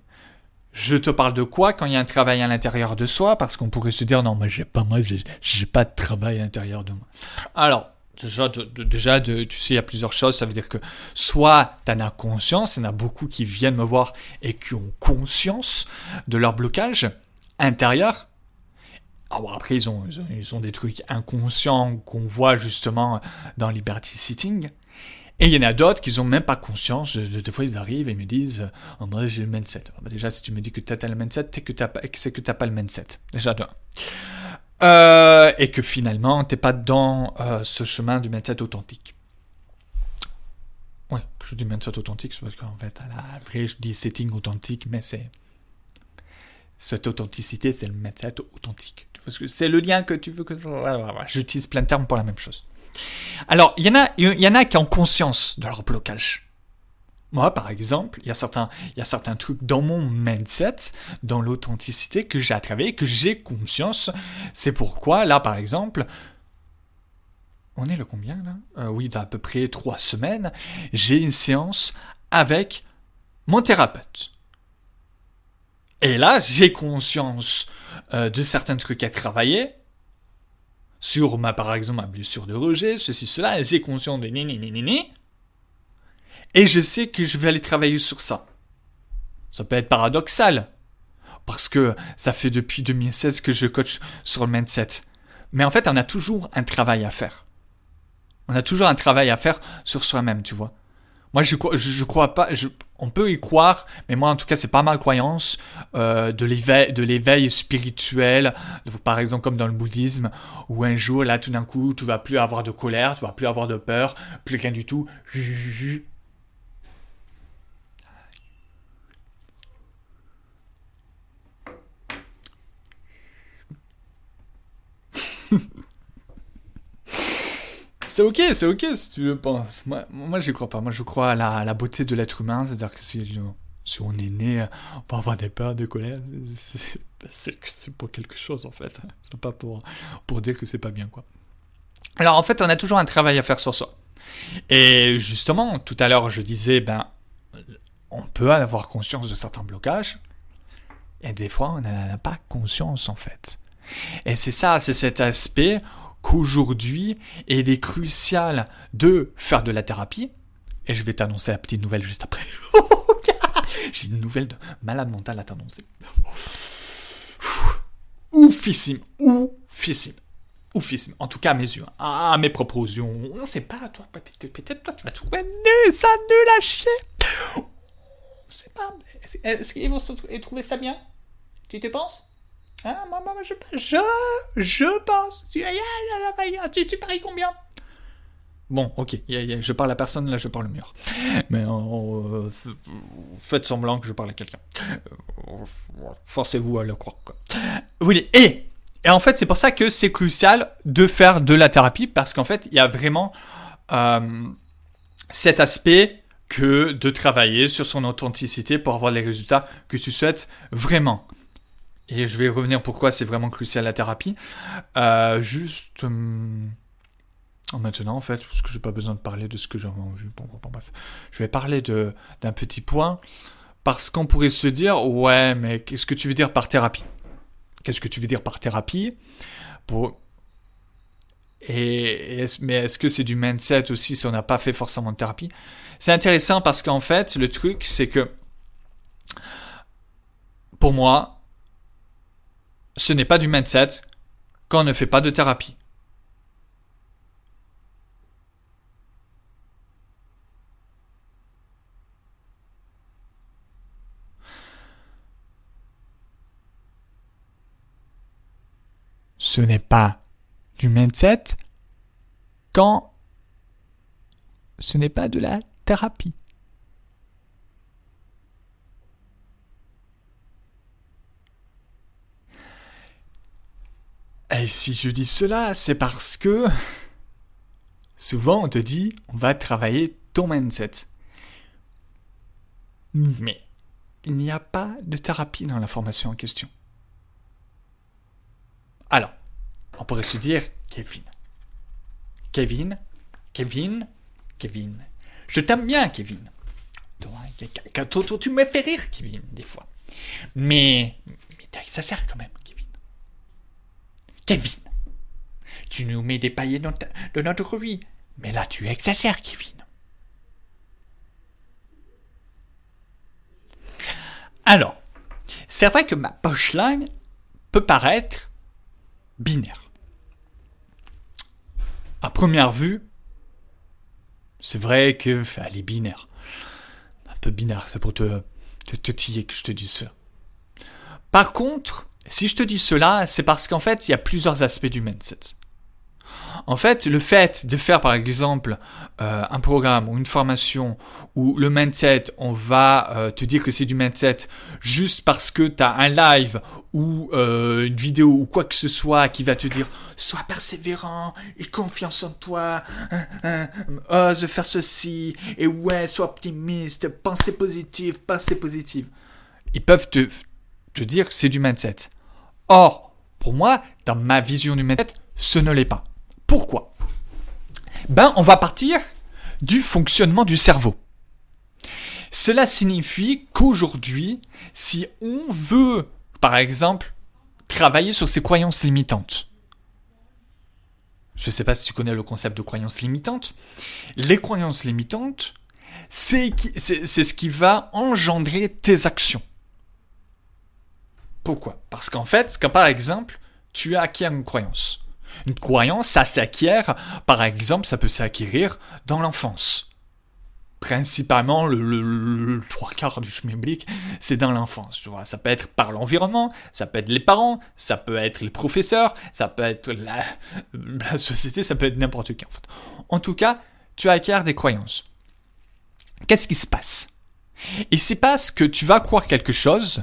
[0.73, 3.37] Je te parle de quoi quand il y a un travail à l'intérieur de soi?
[3.37, 4.99] Parce qu'on pourrait se dire non, moi j'ai pas moi
[5.41, 7.07] j'ai pas de travail à l'intérieur de moi.
[7.55, 10.37] Alors déjà, déjà tu sais il y a plusieurs choses.
[10.37, 10.79] Ça veut dire que
[11.15, 14.55] soit tu en as conscience, il y en a beaucoup qui viennent me voir et
[14.55, 15.89] qui ont conscience
[16.29, 17.11] de leur blocage
[17.59, 18.29] intérieur.
[19.31, 23.21] Alors après ils ont, ils ont, ils ont des trucs inconscients qu'on voit justement
[23.59, 24.71] dans Liberty Sitting.
[25.43, 27.17] Et il y en a d'autres qui n'ont même pas conscience.
[27.17, 29.85] Des fois, ils arrivent et me disent oh, Moi, j'ai le mindset.
[30.03, 32.67] Déjà, si tu me dis que tu as le mindset, c'est que tu n'as pas
[32.67, 33.07] le mindset.
[33.33, 33.65] Déjà, deux.
[34.83, 39.15] Euh, et que finalement, tu n'es pas dans euh, ce chemin du mindset authentique.
[41.11, 44.31] Oui, je dis mindset authentique, c'est parce qu'en fait, à la vraie, je dis setting
[44.33, 45.31] authentique, mais c'est.
[46.77, 49.07] Cette authenticité, c'est le mindset authentique.
[49.47, 50.55] C'est le lien que tu veux que.
[51.27, 52.65] J'utilise plein de termes pour la même chose.
[53.49, 56.51] Alors, il y, en a, y en a qui ont conscience de leur blocage.
[57.33, 60.77] Moi, par exemple, il y a certains, il y a certains trucs dans mon mindset,
[61.23, 64.11] dans l'authenticité que j'ai à travailler, que j'ai conscience.
[64.53, 66.07] C'est pourquoi, là, par exemple,
[67.77, 68.57] on est le combien là?
[68.79, 70.53] Euh, Oui, d'à peu près trois semaines,
[70.93, 71.95] j'ai une séance
[72.33, 72.85] avec
[73.47, 74.33] mon thérapeute.
[76.03, 77.67] Et là, j'ai conscience
[78.15, 79.75] euh, de certains trucs à travailler.
[81.01, 84.59] Sur ma, par exemple, ma blessure de rejet, ceci, cela, j'ai conscience de ni, ni,
[84.59, 85.11] ni, ni.
[86.55, 88.47] Et je sais que je vais aller travailler sur ça.
[89.51, 90.69] Ça peut être paradoxal.
[91.47, 94.89] Parce que ça fait depuis 2016 que je coach sur le mindset.
[95.53, 97.47] Mais en fait, on a toujours un travail à faire.
[98.49, 100.75] On a toujours un travail à faire sur soi-même, tu vois.
[101.33, 102.49] Moi, je, crois pas.
[102.99, 105.59] on peut y croire, mais moi, en tout cas, c'est pas ma croyance
[105.95, 108.53] euh, de l'éveil, de l'éveil spirituel,
[109.05, 110.31] par exemple comme dans le bouddhisme,
[110.69, 113.33] où un jour, là, tout d'un coup, tu vas plus avoir de colère, tu vas
[113.33, 115.07] plus avoir de peur, plus rien du tout.
[128.11, 129.85] C'est ok, c'est ok si tu le penses.
[129.87, 130.81] Moi, moi j'y crois pas.
[130.81, 132.65] Moi, je crois à la, beauté de l'être humain.
[132.65, 133.39] C'est-à-dire que si,
[133.85, 136.21] si, on est né, on peut avoir des peurs, des colères.
[137.29, 139.01] C'est pour quelque chose, en fait.
[139.23, 139.83] C'est pas pour,
[140.27, 141.25] pour dire que c'est pas bien, quoi.
[142.17, 143.95] Alors, en fait, on a toujours un travail à faire sur soi.
[144.69, 147.07] Et justement, tout à l'heure, je disais, ben,
[148.11, 150.19] on peut avoir conscience de certains blocages.
[151.23, 153.59] Et des fois, on n'en a pas conscience, en fait.
[154.25, 155.81] Et c'est ça, c'est cet aspect
[156.23, 160.31] qu'aujourd'hui, il est crucial de faire de la thérapie.
[160.87, 162.43] Et je vais t'annoncer la petite nouvelle juste après.
[163.93, 165.85] J'ai une nouvelle de malade mental à t'annoncer.
[168.33, 170.15] Oufissime, oufissime,
[170.75, 171.15] oufissime.
[171.19, 173.03] En tout cas, mes yeux, à mes propres yeux.
[173.03, 175.45] On sait pas, toi, peut-être toi, tu vas trouver
[175.93, 176.91] ça nul à chier.
[177.57, 178.95] On sait pas.
[179.45, 179.99] Est-ce qu'ils vont
[180.41, 180.97] trouver ça bien?
[181.69, 182.30] Tu te penses?
[182.85, 183.97] Ah, moi, moi, je, je,
[184.57, 185.49] je pense.
[185.51, 185.65] Tu,
[186.73, 187.51] tu, tu paries combien?
[188.71, 190.95] Bon, ok, je parle à personne, là je parle mur.
[191.51, 192.49] Mais euh,
[193.43, 194.61] faites semblant que je parle à quelqu'un.
[195.49, 195.53] Euh,
[196.25, 197.17] forcez-vous à le croire.
[198.01, 198.69] Oui, et,
[199.05, 202.33] et en fait, c'est pour ça que c'est crucial de faire de la thérapie, parce
[202.33, 203.33] qu'en fait, il y a vraiment
[203.91, 204.45] euh,
[205.31, 210.49] cet aspect que de travailler sur son authenticité pour avoir les résultats que tu souhaites
[210.71, 211.27] vraiment
[212.11, 214.35] et je vais revenir pourquoi c'est vraiment crucial la thérapie.
[214.97, 216.71] Euh, juste hum,
[217.79, 220.31] maintenant, en fait, parce que j'ai pas besoin de parler de ce que j'ai vu.
[220.37, 220.93] Bon, bon, bref,
[221.31, 223.19] je vais parler d'un petit point
[223.85, 227.05] parce qu'on pourrait se dire, ouais, mais qu'est-ce que tu veux dire par thérapie?
[227.85, 229.17] Qu'est-ce que tu veux dire par thérapie?
[229.87, 230.21] Pour
[231.63, 235.17] et, mais est-ce que c'est du mindset aussi si on n'a pas fait forcément de
[235.17, 235.51] thérapie?
[235.99, 238.31] C'est intéressant parce qu'en fait, le truc, c'est que
[240.79, 241.40] pour moi,
[242.97, 244.03] ce n'est pas du mindset
[244.69, 245.77] quand on ne fait pas de thérapie.
[259.39, 260.23] Ce n'est pas
[260.79, 261.57] du mindset
[262.73, 263.13] quand
[264.79, 266.35] ce n'est pas de la thérapie.
[274.53, 276.67] Et si je dis cela, c'est parce que
[278.17, 280.91] souvent on te dit on va travailler ton mindset.
[283.15, 283.61] Mais
[284.25, 286.69] il n'y a pas de thérapie dans la formation en question.
[289.09, 289.33] Alors,
[289.99, 291.23] on pourrait se dire Kevin.
[292.53, 292.99] Kevin,
[293.53, 294.07] Kevin,
[294.59, 295.05] Kevin.
[295.49, 296.51] Je t'aime bien, Kevin.
[298.11, 299.87] Toi, tu me fais rire, Kevin, des fois.
[300.55, 301.17] Mais
[301.89, 302.51] ça sert quand même.
[304.51, 304.81] Kevin,
[305.91, 306.93] tu nous mets des paillets dans,
[307.37, 308.01] notre vie.
[308.39, 309.77] Mais là, tu exagères, Kevin.
[314.65, 315.01] Alors,
[315.69, 316.37] c'est vrai que ma
[316.75, 317.05] line
[317.71, 318.51] peut paraître
[319.39, 319.89] binaire.
[322.21, 323.09] À première vue,
[324.59, 326.27] c'est vrai qu'elle est binaire.
[327.29, 328.43] Un peu binaire, c'est pour te,
[328.85, 330.13] te, que je te dis ça.
[331.31, 334.63] Par contre, si je te dis cela, c'est parce qu'en fait, il y a plusieurs
[334.63, 335.55] aspects du mindset.
[336.67, 338.79] En fait, le fait de faire par exemple
[339.21, 340.97] euh, un programme ou une formation
[341.35, 344.39] où le mindset, on va euh, te dire que c'est du mindset
[344.81, 346.61] juste parce que tu as un live
[346.93, 351.35] ou euh, une vidéo ou quoi que ce soit qui va te dire sois persévérant
[351.57, 353.69] et confiance en toi, hein, hein,
[354.09, 359.07] ose faire ceci et ouais, sois optimiste, pensée positive, pensée positive.
[359.73, 360.29] Ils peuvent te,
[361.05, 361.97] dire que c'est du mindset.
[362.69, 366.05] Or, pour moi, dans ma vision du mindset, ce ne l'est pas.
[366.47, 366.95] Pourquoi?
[368.09, 368.99] Ben, on va partir
[369.63, 370.97] du fonctionnement du cerveau.
[372.31, 374.41] Cela signifie qu'aujourd'hui,
[374.73, 376.09] si on veut,
[376.41, 377.13] par exemple,
[377.69, 379.49] travailler sur ses croyances limitantes,
[381.35, 383.55] je ne sais pas si tu connais le concept de croyances limitantes,
[384.17, 385.55] les croyances limitantes,
[386.09, 389.43] c'est ce qui va engendrer tes actions.
[391.45, 391.81] Pourquoi?
[391.91, 393.39] Parce qu'en fait, quand par exemple,
[393.73, 395.05] tu acquiers une croyance.
[395.47, 399.91] Une croyance, ça s'acquiert, par exemple, ça peut s'acquérir dans l'enfance.
[400.81, 403.87] Principalement, le, trois quarts du schmilblick,
[404.19, 404.99] c'est dans l'enfance.
[405.03, 408.41] Tu vois, ça peut être par l'environnement, ça peut être les parents, ça peut être
[408.41, 410.25] les professeurs, ça peut être la,
[411.19, 412.49] société, ça peut être n'importe qui en.
[413.17, 413.61] En tout cas,
[413.97, 415.05] tu acquiers des croyances.
[416.27, 417.09] Qu'est-ce qui se passe?
[417.91, 420.03] Il se passe que tu vas croire quelque chose,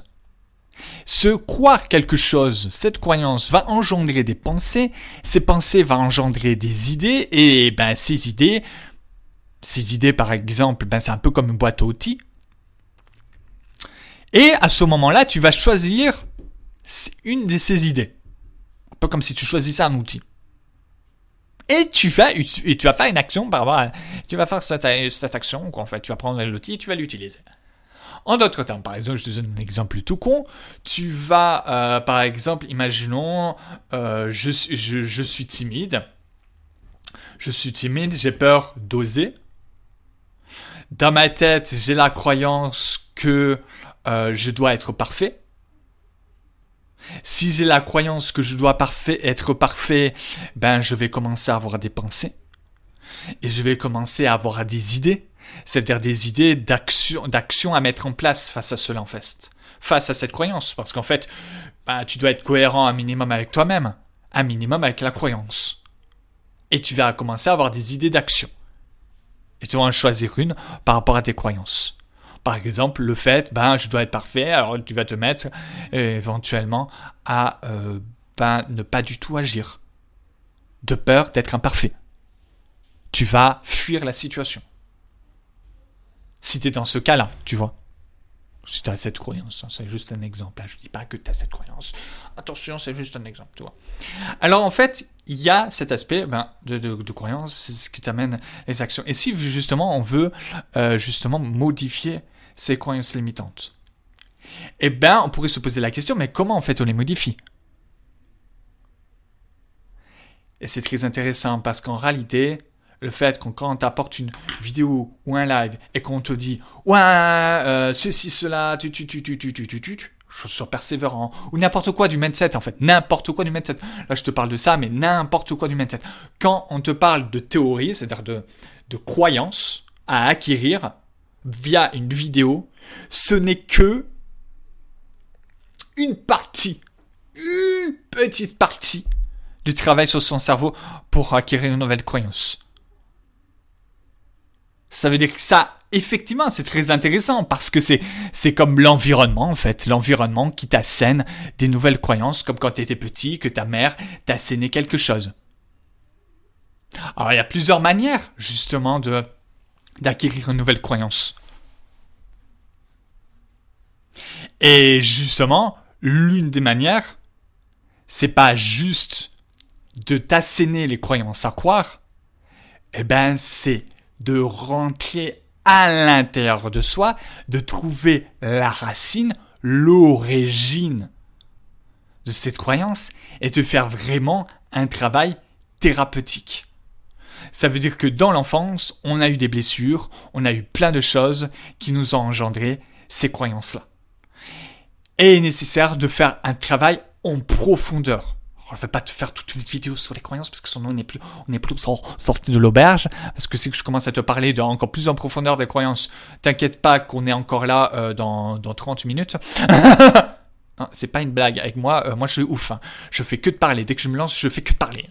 [1.06, 4.92] ce croire quelque chose, cette croyance va engendrer des pensées,
[5.24, 8.64] ces pensées vont engendrer des idées, et ben ces idées,
[9.62, 12.20] ces idées par exemple, ben c'est un peu comme une boîte à outils.
[14.34, 16.26] Et à ce moment-là, tu vas choisir
[17.24, 18.16] une de ces idées.
[18.92, 20.22] Un peu comme si tu choisissais un outil.
[21.70, 23.92] Et tu vas, et tu vas faire une action par rapport
[24.28, 26.96] tu vas faire cette, cette action, en fait, tu vas prendre l'outil et tu vas
[26.96, 27.40] l'utiliser.
[28.26, 30.46] En d'autres termes, par exemple, je te donne un exemple tout con.
[30.84, 33.56] Tu vas, euh, par exemple, imaginons,
[33.94, 36.04] euh, je, suis timide.
[37.38, 39.34] Je suis timide, j'ai peur d'oser.
[40.92, 43.60] Dans ma tête, j'ai la croyance que
[44.08, 45.42] euh, je dois être parfait.
[47.24, 48.78] Si j'ai la croyance que je dois
[49.08, 50.14] être parfait,
[50.56, 52.34] ben je vais commencer à avoir des pensées.
[53.42, 55.27] Et je vais commencer à avoir des idées
[55.66, 60.14] c'est-à-dire des idées d'action, à mettre en place face à cela en fait, face à
[60.14, 61.28] cette croyance, parce qu'en fait,
[61.86, 63.96] bah, tu dois être cohérent un minimum avec toi-même,
[64.34, 65.84] un minimum avec la croyance,
[66.72, 68.50] et tu vas commencer à avoir des idées d'action,
[69.62, 70.56] et tu vas en choisir une
[70.86, 71.98] par rapport à tes croyances.
[72.44, 75.48] Par exemple, le fait, ben, je dois être parfait, alors tu vas te mettre
[75.92, 76.90] éventuellement
[77.26, 78.00] à euh,
[78.38, 79.82] ben, ne pas du tout agir,
[80.84, 81.92] de peur d'être imparfait.
[83.12, 84.62] Tu vas fuir la situation
[86.48, 87.76] si tu dans ce cas-là, tu vois.
[88.66, 90.64] Si tu cette croyance, hein, c'est juste un exemple.
[90.66, 91.92] Je ne dis pas que tu as cette croyance.
[92.38, 93.64] Attention, c'est juste un exemple.
[94.40, 99.04] Alors en fait, il y a cet aspect ben, de, croyance, qui t'amène les actions.
[99.06, 100.32] Et si justement on veut
[100.78, 102.22] euh, justement modifier
[102.56, 103.74] ces croyances limitantes,
[104.80, 107.36] eh bien on pourrait se poser la question, mais comment en fait on les modifie?
[110.62, 112.58] Et c'est très intéressant parce qu'en réalité,
[113.02, 114.32] le fait qu'on quand on t'apporte une
[114.62, 119.22] vidéo ou un live et qu'on te dit ouais euh, ceci cela tu tu tu
[119.22, 120.12] tu tu tu tu tu
[120.46, 121.32] suis persévérant.
[121.52, 122.80] Ou n'importe quoi du mindset en fait.
[122.80, 123.78] N'importe quoi du mindset.
[124.10, 126.00] Là je te parle de ça mais n'importe quoi du mindset.
[126.40, 128.44] Quand on te parle de théorie c'est-à-dire de
[128.90, 130.92] de croyances à acquérir
[131.46, 132.70] via une vidéo
[133.10, 134.06] ce n'est que
[135.98, 136.80] une partie
[137.36, 139.06] une petite partie
[139.66, 140.74] du travail sur son cerveau
[141.12, 142.60] pour acquérir une nouvelle croyance
[144.98, 148.02] ça veut dire que ça, effectivement, c'est très intéressant parce que c'est,
[148.56, 149.86] comme l'environnement, en fait.
[149.86, 151.24] L'environnement qui t'assène
[151.60, 155.34] des nouvelles croyances, comme quand tu étais petit, que ta mère t'assénait quelque chose.
[157.16, 159.24] Alors, il y a plusieurs manières, justement, de,
[160.02, 161.36] d'acquérir une nouvelle croyance.
[164.62, 167.20] Et justement, l'une des manières,
[168.08, 169.30] c'est pas juste
[170.08, 172.02] de t'asséner les croyances à croire,
[172.96, 173.86] eh ben, c'est
[174.20, 177.18] de rentrer à l'intérieur de soi,
[177.50, 181.10] de trouver la racine, l'origine
[182.26, 183.10] de cette croyance
[183.42, 185.36] et de faire vraiment un travail
[185.80, 186.66] thérapeutique.
[187.52, 190.92] Ça veut dire que dans l'enfance, on a eu des blessures, on a eu plein
[190.92, 191.50] de choses
[191.80, 193.88] qui nous ont engendré ces croyances-là.
[195.18, 198.36] Et il est nécessaire de faire un travail en profondeur
[198.72, 200.90] je ne vais pas te faire toute une vidéo sur les croyances parce que sinon
[200.90, 201.76] on n'est plus, on est plus
[202.18, 203.08] sorti de l'auberge.
[203.34, 206.10] Parce que que je commence à te parler de encore plus en profondeur des croyances.
[206.42, 209.38] T'inquiète pas qu'on est encore là euh, dans, dans 30 minutes.
[210.92, 212.04] c'est pas une blague avec moi.
[212.08, 212.72] Euh, moi, je suis ouf.
[212.72, 212.80] Hein.
[213.12, 213.86] Je fais que de parler.
[213.86, 215.08] Dès que je me lance, je fais que de parler.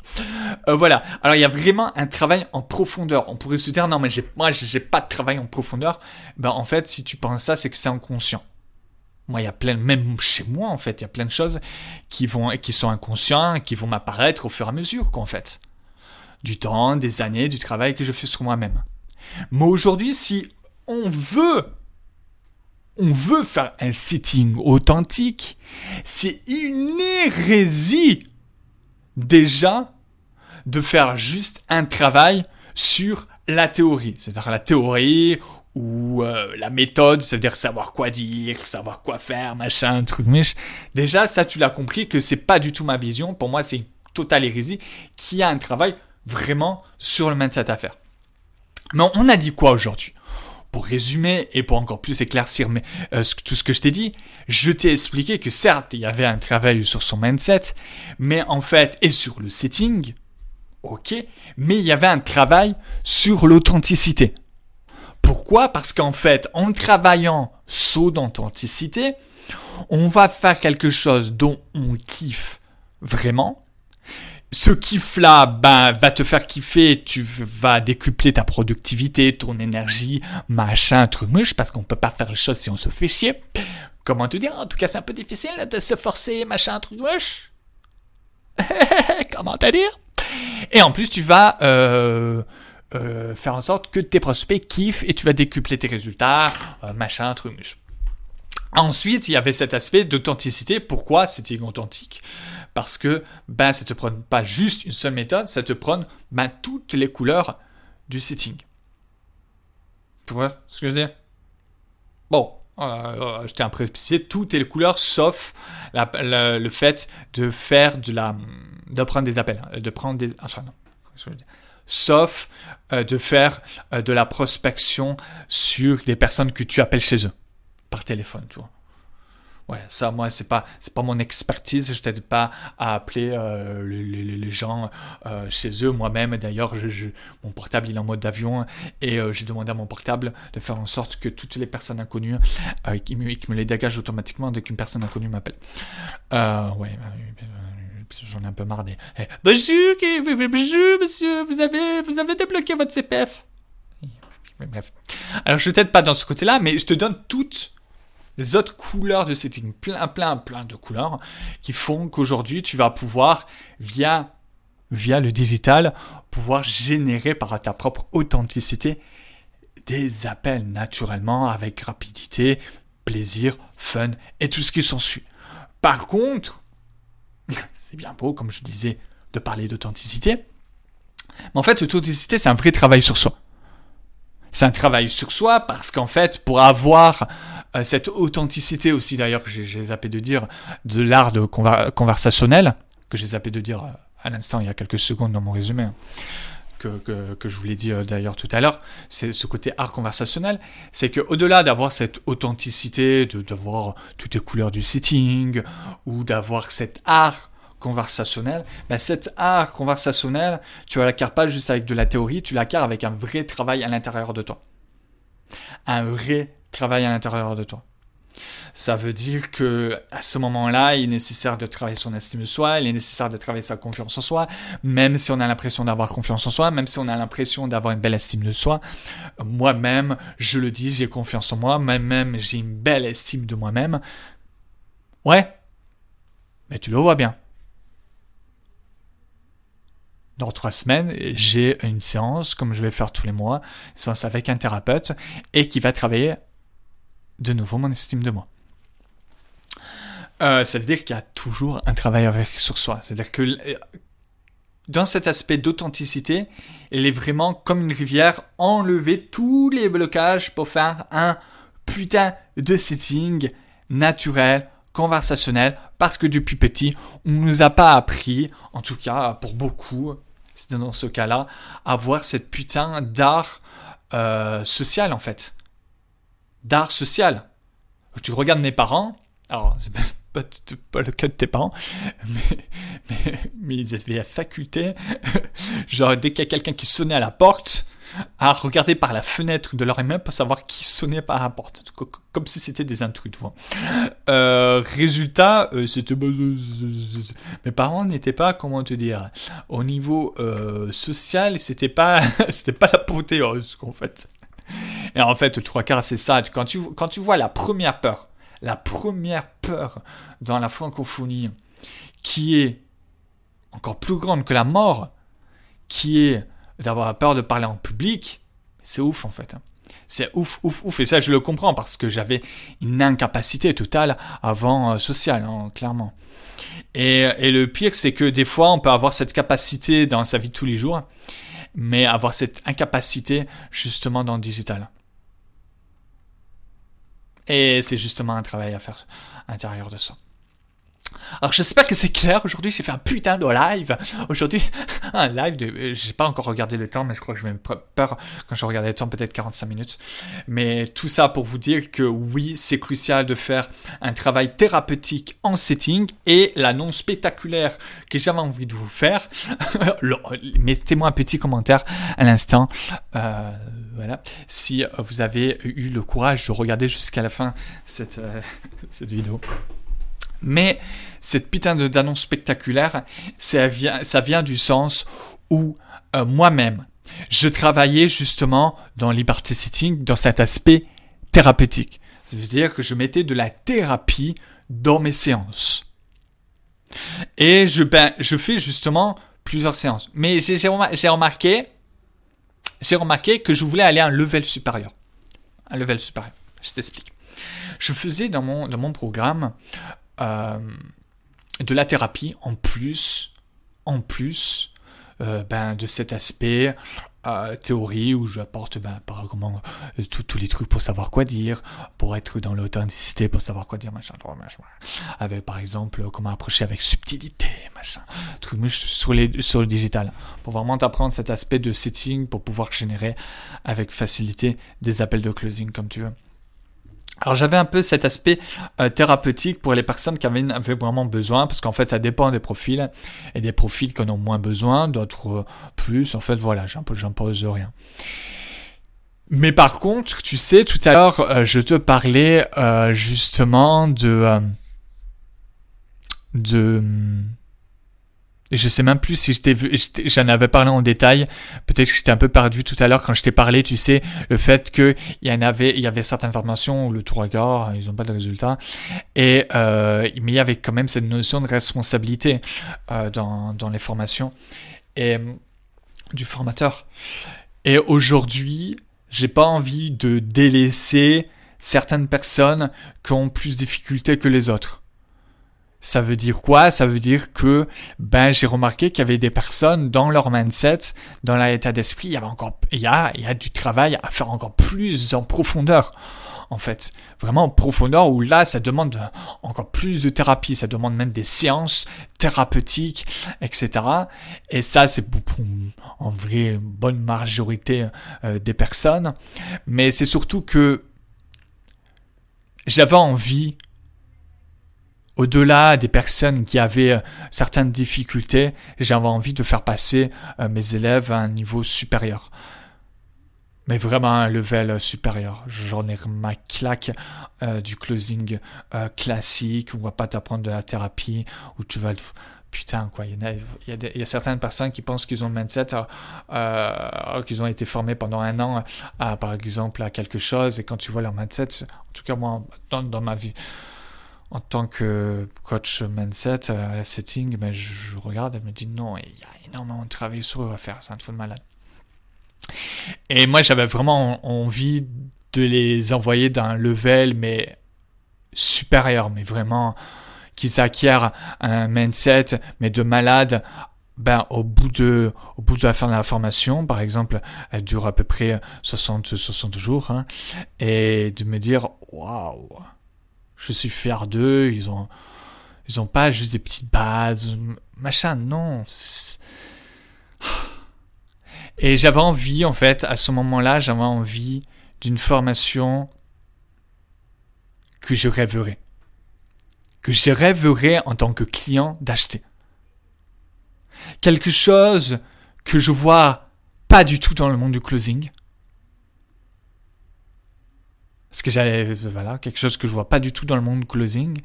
[0.69, 1.03] Euh, voilà.
[1.23, 3.29] Alors, il y a vraiment un travail en profondeur.
[3.29, 6.01] On pourrait se dire non, mais j'ai, moi, j'ai pas de travail en profondeur.
[6.37, 8.43] Ben, en fait, si tu penses ça, c'est que c'est inconscient.
[9.29, 11.31] Moi, il y a plein, même chez moi, en fait, il y a plein de
[11.31, 11.61] choses
[12.09, 15.61] qui vont, qui sont inconscients, qui vont m'apparaître au fur et à mesure, qu'en fait.
[16.45, 18.85] Du temps, des années, du travail que je fais sur moi-même.
[19.51, 20.49] Mais aujourd'hui, si
[20.87, 21.67] on veut,
[22.97, 25.59] on veut faire un sitting authentique,
[26.05, 28.29] c'est une hérésie,
[29.17, 29.93] déjà,
[30.67, 35.39] de faire juste un travail sur la théorie, c'est-à-dire la théorie
[35.75, 40.57] ou euh, la méthode, c'est-à-dire savoir quoi dire, savoir quoi faire, machin, truc, mich.
[40.95, 43.35] Déjà, ça, tu l'as compris que c'est pas du tout ma vision.
[43.35, 44.79] Pour moi, c'est totale hérésie
[45.17, 47.97] qui a un travail vraiment sur le mindset à faire.
[48.95, 50.15] Mais on a dit quoi aujourd'hui?
[50.73, 52.83] Pour résumer et pour encore plus éclaircir mais,
[53.15, 54.13] euh, tout ce que je t'ai dit,
[54.49, 57.75] je t'ai expliqué que certes, il y avait un travail sur son mindset,
[58.19, 60.15] mais en fait, et sur le setting,
[60.93, 61.15] ok,
[61.57, 64.35] mais il y avait un travail sur l'authenticité.
[65.23, 65.71] Pourquoi?
[65.71, 69.15] Parce qu'en fait, en travaillant saut d'authenticité,
[69.91, 72.61] on va faire quelque chose dont on kiffe
[73.01, 73.65] vraiment.
[74.53, 81.07] Ce kiff-là ben, va te faire kiffer, tu vas décupler ta productivité, ton énergie, machin,
[81.09, 83.41] truc mouche, parce qu'on peut pas faire les choses si on se fait chier.
[84.05, 84.57] Comment te dire?
[84.57, 87.53] En tout cas, c'est un peu difficile de se forcer, machin, truc mouche.
[89.33, 89.99] Comment te dire?
[90.73, 92.43] Et en plus, tu vas euh,
[92.95, 96.53] euh, faire en sorte que tes prospects kiffent et tu vas décupler tes résultats,
[96.85, 97.79] euh, machin, truc.
[98.73, 100.81] Ensuite, il y avait cet aspect d'authenticité.
[100.81, 102.23] Pourquoi c'était authentique
[102.75, 106.51] Parce que ben, ça te prend pas juste une seule méthode, ça te prend ben,
[106.63, 107.59] toutes les couleurs
[108.09, 108.57] du setting.
[110.27, 111.15] Tu vois ce que je veux dire?
[112.31, 115.55] Bon, je à préciser toutes les couleurs sauf
[115.95, 118.37] le fait de faire de la
[118.91, 120.73] de prendre des appels, hein, de prendre des enfin non,
[121.87, 122.49] sauf
[122.93, 123.61] euh, de faire
[123.93, 125.17] euh, de la prospection
[125.49, 127.33] sur des personnes que tu appelles chez eux
[127.91, 128.71] par téléphone, tu vois.
[129.69, 131.93] Ouais, ça, moi, c'est pas, c'est pas mon expertise.
[131.93, 134.93] Je t'aide pas à appeler euh, les, gens
[135.49, 135.91] chez eux.
[135.91, 137.09] Moi-même, d'ailleurs, je,
[137.43, 138.65] mon portable il est en mode avion
[139.03, 142.37] et j'ai demandé à mon portable de faire en sorte que toutes les personnes inconnues,
[143.05, 145.57] qui, me, qui me les dégage automatiquement dès qu'une personne inconnue m'appelle.
[146.31, 146.97] ouais
[148.25, 148.97] j'en ai un peu marre des.
[149.19, 149.97] Eh, monsieur,
[151.45, 153.45] vous avez, vous avez débloqué votre CPF.
[154.61, 154.93] bref.
[155.45, 157.73] Alors, je t'aide pas dans ce côté-là, mais je te donne toutes
[158.39, 159.73] les autres couleurs de setting.
[159.73, 161.19] Plein, plein, plein de couleurs
[161.63, 163.47] qui font qu'aujourd'hui, tu vas pouvoir,
[163.81, 164.35] via,
[164.91, 165.95] via le digital,
[166.31, 169.01] pouvoir générer par ta propre authenticité
[169.87, 172.59] des appels naturellement avec rapidité,
[173.05, 175.23] plaisir, fun et tout ce qui s'ensuit.
[175.81, 176.63] Par contre,
[177.73, 178.99] c'est bien beau, comme je disais,
[179.33, 180.45] de parler d'authenticité.
[181.55, 183.39] Mais en fait, l'authenticité, c'est un vrai travail sur soi.
[184.53, 187.29] C'est un travail sur soi parce qu'en fait, pour avoir
[187.75, 190.49] euh, cette authenticité aussi, d'ailleurs, que j'ai zappé de dire,
[190.85, 191.33] de l'art
[191.95, 192.75] conversationnel,
[193.11, 193.89] que j'ai zappé de dire euh,
[194.23, 195.95] à l'instant, il y a quelques secondes dans mon résumé, hein,
[197.05, 200.61] que, je vous l'ai dit d'ailleurs tout à l'heure, c'est ce côté art conversationnel,
[200.93, 205.63] c'est qu'au-delà d'avoir cette authenticité, d'avoir toutes les couleurs du sitting,
[206.07, 211.95] ou d'avoir cet art conversationnel, ben cet art conversationnel, tu la pas juste avec de
[211.95, 214.63] la théorie, tu l'acquiers avec un vrai travail à l'intérieur de toi.
[215.87, 217.85] Un vrai travail à l'intérieur de toi.
[218.77, 222.45] Ça veut dire que à ce moment-là, il est nécessaire de travailler son estime de
[222.45, 224.49] soi, il est nécessaire de travailler sa confiance en soi,
[224.83, 227.95] même si on a l'impression d'avoir confiance en soi, même si on a l'impression d'avoir
[227.95, 228.83] une belle estime de soi.
[229.43, 233.99] Moi-même, je le dis, j'ai confiance en moi, moi-même, j'ai une belle estime de moi-même.
[235.25, 235.57] Ouais,
[236.69, 237.35] mais tu le vois bien.
[240.37, 243.63] Dans trois semaines, j'ai une séance, comme je vais faire tous les mois,
[243.95, 245.13] séance avec un thérapeute,
[245.55, 246.35] et qui va travailler
[247.39, 248.47] de nouveau mon estime de moi.
[250.43, 253.01] Euh, ça veut dire qu'il y a toujours un travail avec, sur soi.
[253.03, 253.75] C'est-à-dire que euh,
[254.89, 256.47] dans cet aspect d'authenticité,
[256.91, 261.39] il est vraiment comme une rivière, enlever tous les blocages pour faire un
[261.87, 263.51] putain de setting
[263.89, 269.35] naturel, conversationnel, parce que depuis petit, on ne nous a pas appris, en tout cas
[269.35, 270.15] pour beaucoup,
[270.55, 271.47] c'est dans ce cas-là,
[271.85, 273.61] à avoir cette putain d'art
[274.15, 275.55] euh, social en fait.
[276.65, 277.49] D'art social.
[278.23, 279.17] Tu regardes mes parents,
[279.49, 279.77] alors
[280.91, 281.73] pas, le cas de tes parents,
[283.61, 284.95] mais, ils avaient la faculté,
[285.87, 287.87] genre dès qu'il y a quelqu'un qui sonnait à la porte,
[288.39, 291.85] à regarder par la fenêtre de leur immeuble pour savoir qui sonnait par la porte,
[292.33, 293.55] comme si c'était des intrus, tu vois.
[294.29, 299.31] Euh, résultat, euh, c'était mes parents n'étaient pas, comment te dire,
[299.69, 304.29] au niveau euh, social, c'était pas, c'était pas la ce en fait.
[305.15, 306.43] Et en fait, trois quarts, c'est ça.
[306.43, 308.29] Quand tu, quand tu vois la première peur,
[308.63, 310.01] la première peur
[310.41, 311.51] dans la francophonie,
[312.23, 312.81] qui est
[313.73, 315.11] encore plus grande que la mort,
[315.89, 316.45] qui est
[316.79, 318.41] d'avoir peur de parler en public,
[318.83, 319.55] c'est ouf en fait.
[320.09, 321.01] C'est ouf, ouf, ouf.
[321.01, 322.41] Et ça, je le comprends parce que j'avais
[322.81, 326.13] une incapacité totale avant euh, sociale, hein, clairement.
[326.95, 330.39] Et, et, le pire, c'est que des fois, on peut avoir cette capacité dans sa
[330.39, 331.03] vie de tous les jours,
[331.75, 334.89] mais avoir cette incapacité justement dans le digital.
[337.49, 339.07] Et c'est justement un travail à faire
[339.49, 340.17] à l'intérieur de ça.
[341.41, 342.41] Alors j'espère que c'est clair.
[342.45, 343.97] Aujourd'hui, j'ai fait un putain de live.
[344.29, 344.63] Aujourd'hui,
[345.13, 345.93] un live de.
[345.93, 348.17] J'ai pas encore regardé le temps, mais je crois que je vais me peur
[348.49, 349.99] quand je regarde le temps, peut-être 45 minutes.
[350.47, 353.69] Mais tout ça pour vous dire que oui, c'est crucial de faire
[354.01, 357.77] un travail thérapeutique en setting et l'annonce spectaculaire
[358.11, 359.29] que j'avais envie de vous faire.
[360.59, 361.85] Mettez-moi un petit commentaire
[362.17, 362.69] à l'instant.
[363.15, 363.51] Euh,
[363.97, 364.23] voilà.
[364.47, 368.41] Si vous avez eu le courage de regarder jusqu'à la fin cette, euh,
[368.91, 369.41] cette vidéo.
[370.43, 370.79] Mais
[371.21, 373.03] cette putain d'annonce spectaculaire,
[373.39, 375.07] ça vient, ça vient du sens
[375.51, 375.77] où
[376.15, 376.87] euh, moi-même,
[377.31, 380.85] je travaillais justement dans Liberty Sitting, dans cet aspect
[381.33, 382.01] thérapeutique.
[382.25, 384.35] C'est-à-dire que je mettais de la thérapie
[384.69, 385.85] dans mes séances.
[387.39, 390.11] Et je, ben, je fais justement plusieurs séances.
[390.13, 390.69] Mais j'ai
[391.09, 391.69] remarqué,
[392.81, 394.93] j'ai remarqué que je voulais aller à un level supérieur.
[395.71, 396.33] Un level supérieur.
[396.63, 397.13] Je t'explique.
[397.79, 399.53] Je faisais dans mon, dans mon programme
[400.21, 400.59] euh,
[401.61, 403.35] de la thérapie en plus,
[403.85, 404.73] en plus
[405.21, 406.75] euh, ben, de cet aspect
[407.27, 409.61] euh, théorie où j'apporte ben, par comment
[410.11, 411.63] tous les trucs pour savoir quoi dire,
[411.99, 414.63] pour être dans l'authenticité, pour savoir quoi dire, machin, machin,
[415.19, 418.03] avec par exemple comment approcher avec subtilité, machin,
[418.41, 420.13] truc sur, les, sur le digital,
[420.43, 423.17] pour vraiment apprendre cet aspect de setting pour pouvoir générer
[423.65, 426.13] avec facilité des appels de closing comme tu veux.
[427.21, 428.39] Alors j'avais un peu cet aspect
[428.81, 430.43] euh, thérapeutique pour les personnes qui avaient,
[430.75, 432.91] vraiment besoin, parce qu'en fait ça dépend des profils,
[433.35, 435.45] et des profils qui en ont moins besoin, d'autres euh,
[435.77, 437.73] plus, en fait voilà, j'impose rien.
[439.29, 442.49] Mais par contre, tu sais, tout à l'heure, euh, je te parlais
[442.93, 444.41] justement de...
[446.35, 446.83] de
[448.53, 451.27] je sais même plus si je t'ai vu, j'en avais parlé en détail.
[451.67, 454.03] Peut-être que j'étais un peu perdu tout à l'heure quand je t'ai parlé, tu sais,
[454.31, 457.15] le fait que il y en avait, il y avait certaines formations où le tout
[457.15, 458.59] regard, ils n'ont pas de résultats.
[459.17, 462.41] Et, euh, mais il y avait quand même cette notion de responsabilité
[462.91, 464.31] euh, dans, dans les formations
[464.97, 465.19] et
[466.15, 466.87] du formateur.
[467.65, 468.77] Et aujourd'hui,
[469.11, 471.29] j'ai pas envie de délaisser
[471.59, 472.71] certaines personnes
[473.03, 474.83] qui ont plus de difficultés que les autres.
[475.87, 476.73] Ça veut dire quoi?
[476.73, 477.69] Ça veut dire que
[478.01, 480.79] ben j'ai remarqué qu'il y avait des personnes dans leur mindset,
[481.23, 483.53] dans leur état d'esprit, il y avait encore il y a il y a du
[483.53, 485.93] travail à faire encore plus en profondeur
[486.51, 486.93] en fait.
[487.21, 488.99] Vraiment en profondeur où là, ça demande
[489.45, 491.87] encore plus de thérapie, ça demande même des séances
[492.19, 493.07] thérapeutiques,
[493.41, 493.85] etc.
[494.51, 495.23] Et ça, c'est pour,
[496.01, 497.87] en vrai une bonne majorité
[498.25, 499.15] euh, des personnes.
[499.69, 500.85] Mais c'est surtout que
[502.67, 503.57] j'avais envie
[505.17, 507.01] au-delà des personnes qui avaient euh,
[507.31, 512.31] certaines difficultés, j'avais envie de faire passer euh, mes élèves à un niveau supérieur.
[513.67, 515.43] Mais vraiment un level supérieur.
[515.49, 516.93] J'en ai ma claque
[517.43, 518.39] euh, du closing
[518.95, 521.25] classique, où on va pas t'apprendre de la thérapie,
[521.59, 521.93] où tu vas...
[522.53, 523.33] Putain, quoi, il y, a,
[523.67, 525.67] il, y a certaines personnes qui pensent qu'ils ont le mindset,
[527.27, 528.65] qu'ils ont été formés pendant un an,
[528.99, 532.45] par exemple, à quelque chose, et quand tu vois leur mindset, en tout cas moi,
[532.71, 533.35] dans ma vie,
[534.31, 539.05] en tant que coach mindset, euh, setting, ben, je, regarde et me dis non, il
[539.05, 541.41] y a énormément de travail sur eux à faire, c'est un truc de malade.
[543.09, 544.87] Et moi, j'avais vraiment envie
[545.33, 547.59] de les envoyer d'un level, mais
[548.33, 549.75] supérieur, mais vraiment
[550.35, 553.43] qu'ils acquièrent un mindset, mais de malade.
[553.97, 557.21] Ben, au bout de, au bout de la fin de la formation, par exemple,
[557.51, 560.05] elle dure à peu près 60, 60 jours, hein,
[560.61, 562.47] et de me dire, waouh,
[563.37, 564.89] je suis fier d'eux, ils ont,
[565.69, 567.37] ils ont pas juste des petites bases,
[567.77, 568.65] machin, non.
[571.59, 574.43] Et j'avais envie, en fait, à ce moment-là, j'avais envie
[574.81, 575.89] d'une formation
[577.81, 578.59] que je rêverais.
[579.81, 582.23] Que je rêverais en tant que client d'acheter.
[584.01, 584.99] Quelque chose
[585.45, 586.31] que je vois
[586.69, 588.11] pas du tout dans le monde du closing.
[591.17, 593.67] Parce que j'avais, voilà, quelque chose que je vois pas du tout dans le monde
[593.67, 594.21] closing.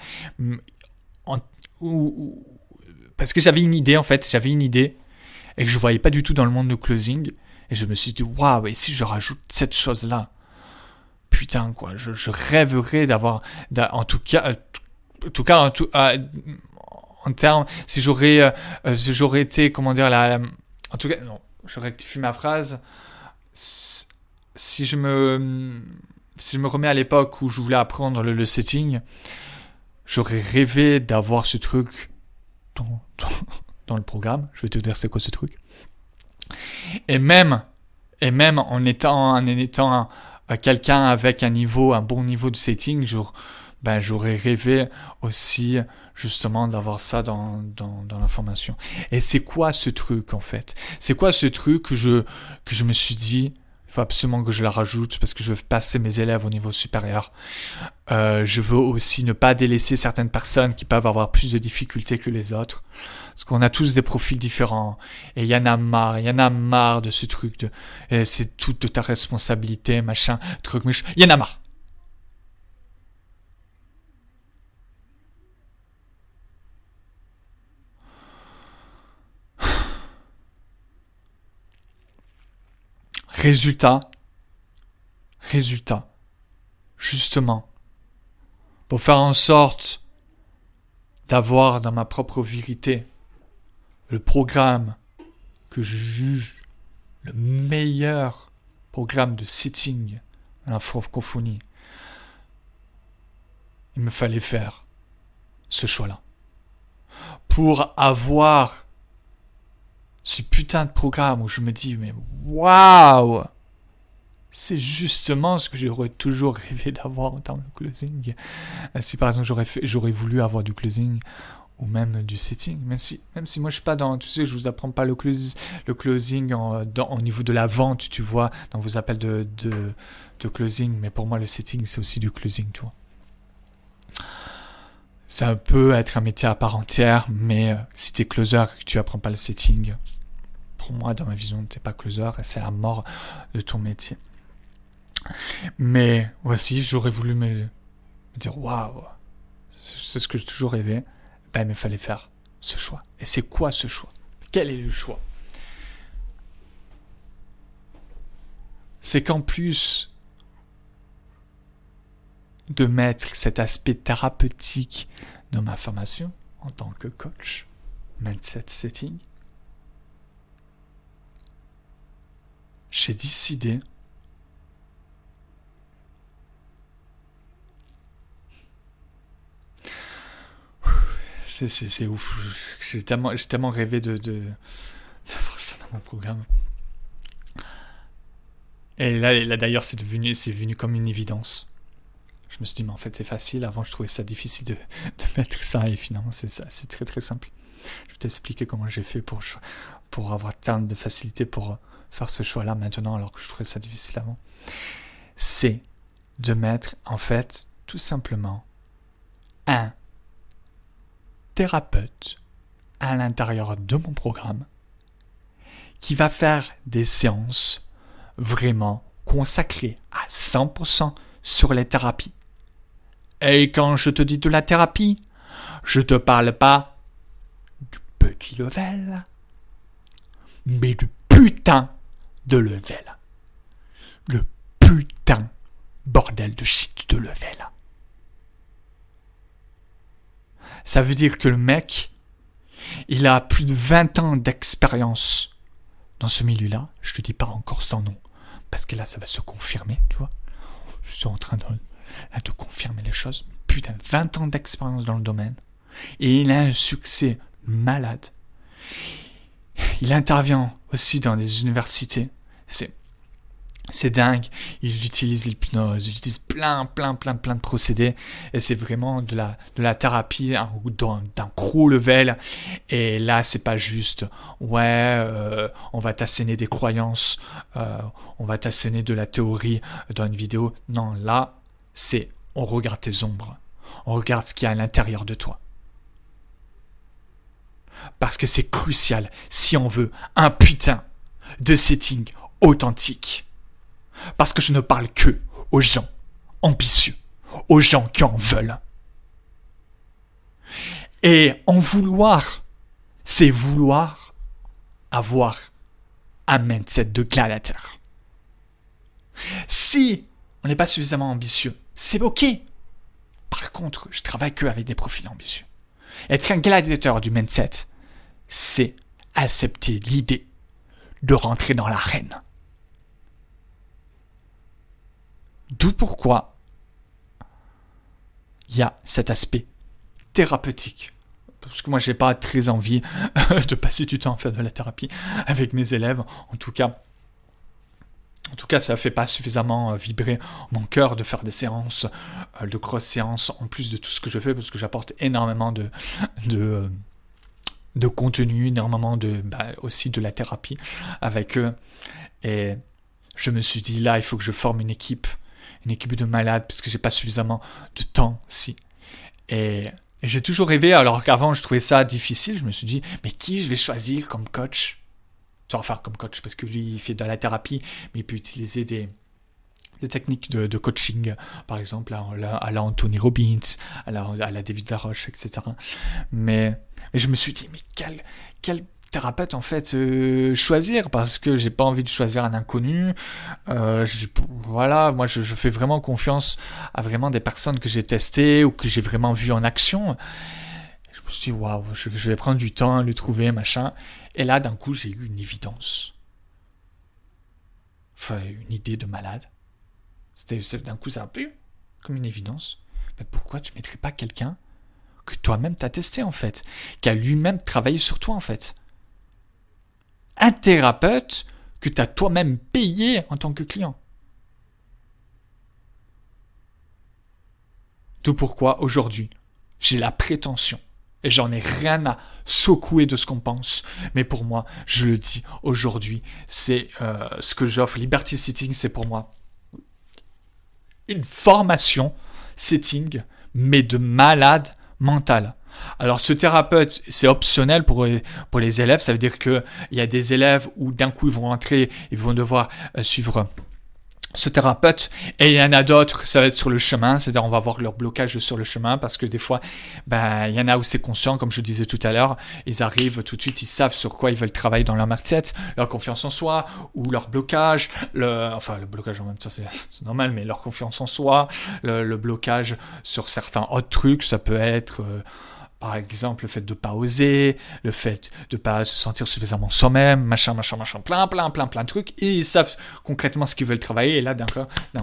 [3.15, 4.97] parce que j'avais une idée, en fait, j'avais une idée
[5.57, 7.31] et que je voyais pas du tout dans le monde de closing.
[7.69, 10.31] Et je me suis dit, waouh, et si je rajoute cette chose-là?
[11.29, 13.41] Putain, quoi, je, rêverais d'avoir,
[13.77, 14.51] en tout cas,
[15.25, 18.53] en tout cas, tout, en termes, si j'aurais,
[18.85, 20.41] euh, si j'aurais été, comment dire, la,
[20.89, 22.81] en tout cas, non, je rectifie ma phrase.
[23.53, 25.81] Si je me,
[26.41, 28.99] si je me remets à l'époque où je voulais apprendre le, setting,
[30.05, 32.09] j'aurais rêvé d'avoir ce truc
[32.75, 34.49] dans, le programme.
[34.53, 35.57] Je vais te dire c'est quoi ce truc?
[37.07, 37.61] Et même,
[38.21, 40.09] et même en étant, en étant
[40.61, 43.07] quelqu'un avec un niveau, un bon niveau de setting,
[43.83, 44.87] ben, j'aurais rêvé
[45.21, 45.77] aussi
[46.15, 48.75] justement d'avoir ça dans, dans, dans l'information.
[49.11, 50.73] Et c'est quoi ce truc en fait?
[50.99, 52.23] C'est quoi ce truc que je,
[52.65, 53.53] que je me suis dit
[53.91, 56.49] il faut absolument que je la rajoute parce que je veux passer mes élèves au
[56.49, 57.33] niveau supérieur.
[58.09, 62.17] Euh, je veux aussi ne pas délaisser certaines personnes qui peuvent avoir plus de difficultés
[62.17, 62.83] que les autres.
[63.31, 64.97] Parce qu'on a tous des profils différents.
[65.35, 68.23] Et il y en a marre, il y en a marre de ce truc de
[68.23, 71.05] c'est toute ta responsabilité, machin, truc, machin.
[71.17, 71.60] Il y en a marre.
[83.41, 84.01] Résultat,
[85.39, 86.07] résultat,
[86.95, 87.67] justement,
[88.87, 90.05] pour faire en sorte
[91.27, 93.07] d'avoir dans ma propre vérité
[94.09, 94.93] le programme
[95.71, 96.61] que je juge
[97.23, 98.51] le meilleur
[98.91, 100.19] programme de sitting
[100.67, 101.57] à la francophonie,
[103.95, 104.85] il me fallait faire
[105.67, 106.21] ce choix-là.
[107.47, 108.85] Pour avoir
[110.23, 112.13] ce putain de programme où je me dis, mais
[112.45, 113.43] waouh!
[114.53, 118.33] C'est justement ce que j'aurais toujours rêvé d'avoir dans le closing.
[118.99, 119.47] Si par exemple
[119.83, 121.19] j'aurais, voulu avoir du closing
[121.79, 124.45] ou même du setting, même si, même si moi je suis pas dans, tu sais,
[124.45, 125.15] je vous apprends pas le,
[125.87, 129.91] le closing en, au niveau de la vente, tu vois, dans vos appels de, de,
[130.39, 132.93] de closing, mais pour moi le setting c'est aussi du closing, tu vois.
[135.31, 138.79] Ça peut être un métier à part entière, mais euh, si tu es closer et
[138.79, 139.95] que tu apprends pas le setting,
[140.77, 143.05] pour moi, dans ma vision, t'es pas closer et c'est la mort
[143.53, 144.17] de ton métier.
[145.77, 147.65] Mais voici, j'aurais voulu me,
[148.35, 149.05] dire waouh,
[149.79, 151.01] c'est ce que j'ai toujours rêvé.
[151.53, 152.29] Ben, il me fallait faire
[152.59, 153.01] ce choix.
[153.21, 154.11] Et c'est quoi ce choix?
[154.51, 155.21] Quel est le choix?
[158.99, 160.10] C'est qu'en plus
[162.71, 165.09] de mettre cet aspect thérapeutique
[165.51, 167.67] dans ma formation en tant que coach,
[168.21, 169.17] mindset setting,
[172.89, 173.79] j'ai décidé
[181.67, 182.77] c'est ouf.
[182.91, 184.41] J'ai tellement, rêvé de, de,
[185.27, 186.43] d'avoir ça dans mon programme.
[188.97, 191.70] Et là, là d'ailleurs, c'est devenu, c'est venu comme une évidence
[192.51, 193.63] je me suis dit, mais en fait, c'est facile.
[193.63, 194.75] Avant, je trouvais ça difficile de,
[195.37, 196.65] mettre ça, et finalement, c'est ça.
[196.69, 197.49] C'est très, très simple.
[198.07, 199.41] Je vais t'expliquer comment j'ai fait pour,
[200.11, 201.77] pour avoir tant de facilité pour
[202.11, 204.37] faire ce choix-là maintenant, alors que je trouvais ça difficile avant.
[205.35, 205.81] C'est
[206.39, 208.65] de mettre, en fait, tout simplement,
[209.65, 209.93] un
[211.55, 212.37] thérapeute
[212.99, 214.65] à l'intérieur de mon programme
[216.01, 217.87] qui va faire des séances
[218.37, 222.33] vraiment consacrées à 100% sur les thérapies.
[223.41, 225.21] Et quand je te dis de la thérapie,
[225.83, 226.97] je te parle pas
[227.91, 229.23] du petit level,
[230.67, 231.89] mais du putain
[232.45, 233.17] de level.
[234.27, 234.45] Le
[234.79, 235.49] putain
[236.05, 237.69] bordel de shit de level.
[240.83, 242.11] Ça veut dire que le mec,
[243.07, 245.55] il a plus de 20 ans d'expérience
[246.19, 246.89] dans ce milieu-là.
[247.01, 248.17] Je te dis pas encore son nom,
[248.69, 250.29] parce que là, ça va se confirmer, tu vois.
[251.03, 251.65] Je suis en train de
[252.31, 253.45] à te confirmer les choses.
[253.67, 255.55] Putain, 20 ans d'expérience dans le domaine.
[256.19, 258.27] Et il a un succès malade.
[260.01, 262.29] Il intervient aussi dans des universités.
[262.67, 262.91] C'est,
[263.89, 264.45] c'est dingue.
[264.81, 268.15] Il utilise l'hypnose, il utilise plein, plein, plein, plein de procédés.
[268.53, 272.37] Et c'est vraiment de la, de la thérapie hein, d'un, d'un gros level.
[272.89, 274.25] Et là, c'est pas juste,
[274.59, 277.37] ouais, euh, on va t'asséner des croyances,
[277.75, 277.99] euh,
[278.39, 279.81] on va t'asséner de la théorie
[280.13, 280.73] dans une vidéo.
[280.89, 281.60] Non, là,
[282.01, 283.57] c'est on regarde tes ombres,
[284.07, 285.59] on regarde ce qu'il y a à l'intérieur de toi.
[288.17, 291.03] Parce que c'est crucial si on veut un putain
[291.59, 292.27] de setting
[292.59, 293.45] authentique.
[294.35, 295.39] Parce que je ne parle que
[295.71, 296.07] aux gens
[296.63, 297.15] ambitieux,
[297.69, 298.79] aux gens qui en veulent.
[301.21, 302.63] Et en vouloir,
[303.23, 304.33] c'est vouloir
[305.11, 305.71] avoir
[306.47, 307.99] un mindset de gladiateur.
[309.67, 310.25] Si
[310.63, 312.45] on n'est pas suffisamment ambitieux, c'est ok.
[313.51, 315.65] Par contre, je travaille que avec des profils ambitieux.
[316.31, 317.69] Être un gladiateur du mindset,
[318.47, 318.95] c'est
[319.35, 320.47] accepter l'idée
[321.21, 322.41] de rentrer dans l'arène.
[325.69, 326.57] D'où pourquoi
[328.69, 329.67] il y a cet aspect
[330.33, 331.13] thérapeutique
[331.59, 333.01] parce que moi j'ai pas très envie
[333.67, 335.09] de passer du temps à faire de la thérapie
[335.45, 336.23] avec mes élèves.
[336.51, 337.03] En tout cas,
[338.51, 340.39] en tout cas, ça fait pas suffisamment euh, vibrer
[340.71, 342.07] mon cœur de faire des séances,
[342.61, 345.13] euh, de grosses séances en plus de tout ce que je fais parce que j'apporte
[345.19, 345.89] énormément de,
[347.95, 350.77] de contenu, énormément de bah, aussi de la thérapie
[351.21, 351.73] avec eux.
[352.43, 352.75] Et
[353.35, 355.27] je me suis dit là, il faut que je forme une équipe,
[355.85, 357.61] une équipe de malades parce que j'ai pas suffisamment
[357.95, 358.75] de temps si.
[359.49, 359.87] Et
[360.23, 363.61] j'ai toujours rêvé, alors qu'avant je trouvais ça difficile, je me suis dit, mais qui
[363.61, 365.00] je vais choisir comme coach?
[365.79, 367.81] Enfin, comme coach, parce que lui, il fait de la thérapie,
[368.13, 369.09] mais il peut utiliser des,
[370.01, 371.35] des techniques de, coaching,
[371.67, 372.21] par exemple, à
[372.57, 373.59] à la Anthony Robbins,
[374.05, 375.61] à la, à la David Laroche, etc.
[376.31, 376.77] Mais,
[377.13, 378.23] je me suis dit, mais quel,
[378.61, 381.09] quel thérapeute en fait euh, choisir?
[381.09, 383.13] Parce que j'ai pas envie de choisir un inconnu.
[383.69, 384.05] Euh,
[384.63, 386.57] voilà, moi je, fais vraiment confiance
[386.93, 390.17] à vraiment des personnes que j'ai testées ou que j'ai vraiment vues en action.
[391.11, 393.93] Je me suis dit waouh, je, vais prendre du temps à le trouver, machin.
[394.35, 396.13] Et là d'un coup j'ai eu une évidence.
[398.15, 399.49] Enfin, une idée de malade.
[400.35, 401.51] C'était d'un coup ça a peu
[402.01, 402.79] comme une évidence.
[403.19, 404.57] Mais pourquoi tu mettrais pas quelqu'un
[405.25, 406.63] que toi-même t'as testé en fait,
[407.01, 408.75] qui a lui-même travaillé sur toi en fait?
[410.37, 411.45] Un thérapeute
[411.79, 413.97] que tu as toi-même payé en tant que client.
[418.23, 419.29] Tout pourquoi aujourd'hui,
[419.79, 420.79] j'ai la prétention,
[421.23, 423.83] et j'en ai rien à secouer de ce qu'on pense,
[424.15, 427.97] mais pour moi, je le dis aujourd'hui, c'est euh, ce que j'offre.
[427.99, 429.31] Liberty Sitting, c'est pour moi
[431.07, 432.13] une formation
[432.55, 433.21] setting,
[433.53, 434.69] mais de malade
[434.99, 435.55] mental.
[435.99, 438.05] Alors ce thérapeute, c'est optionnel pour,
[438.49, 441.33] pour les élèves, ça veut dire qu'il y a des élèves où d'un coup ils
[441.33, 443.47] vont entrer, ils vont devoir euh, suivre
[444.33, 445.09] ce thérapeute
[445.39, 447.59] et il y en a d'autres ça va être sur le chemin c'est-à-dire on va
[447.59, 449.59] voir leur blocage sur le chemin parce que des fois
[450.07, 452.83] ben il y en a où c'est conscient comme je disais tout à l'heure ils
[452.83, 455.43] arrivent tout de suite ils savent sur quoi ils veulent travailler dans leur mindset
[455.77, 459.65] leur confiance en soi ou leur blocage le enfin le blocage en même temps c'est
[460.05, 461.47] normal mais leur confiance en soi
[461.83, 465.21] le, blocage sur certains autres trucs ça peut être euh,
[465.81, 470.23] par exemple, le fait de pas oser, le fait de pas se sentir suffisamment soi-même,
[470.23, 472.13] machin, machin, machin, plein, plein, plein, plein de trucs.
[472.21, 474.19] Et ils savent concrètement ce qu'ils veulent travailler.
[474.19, 474.45] Et là, d'un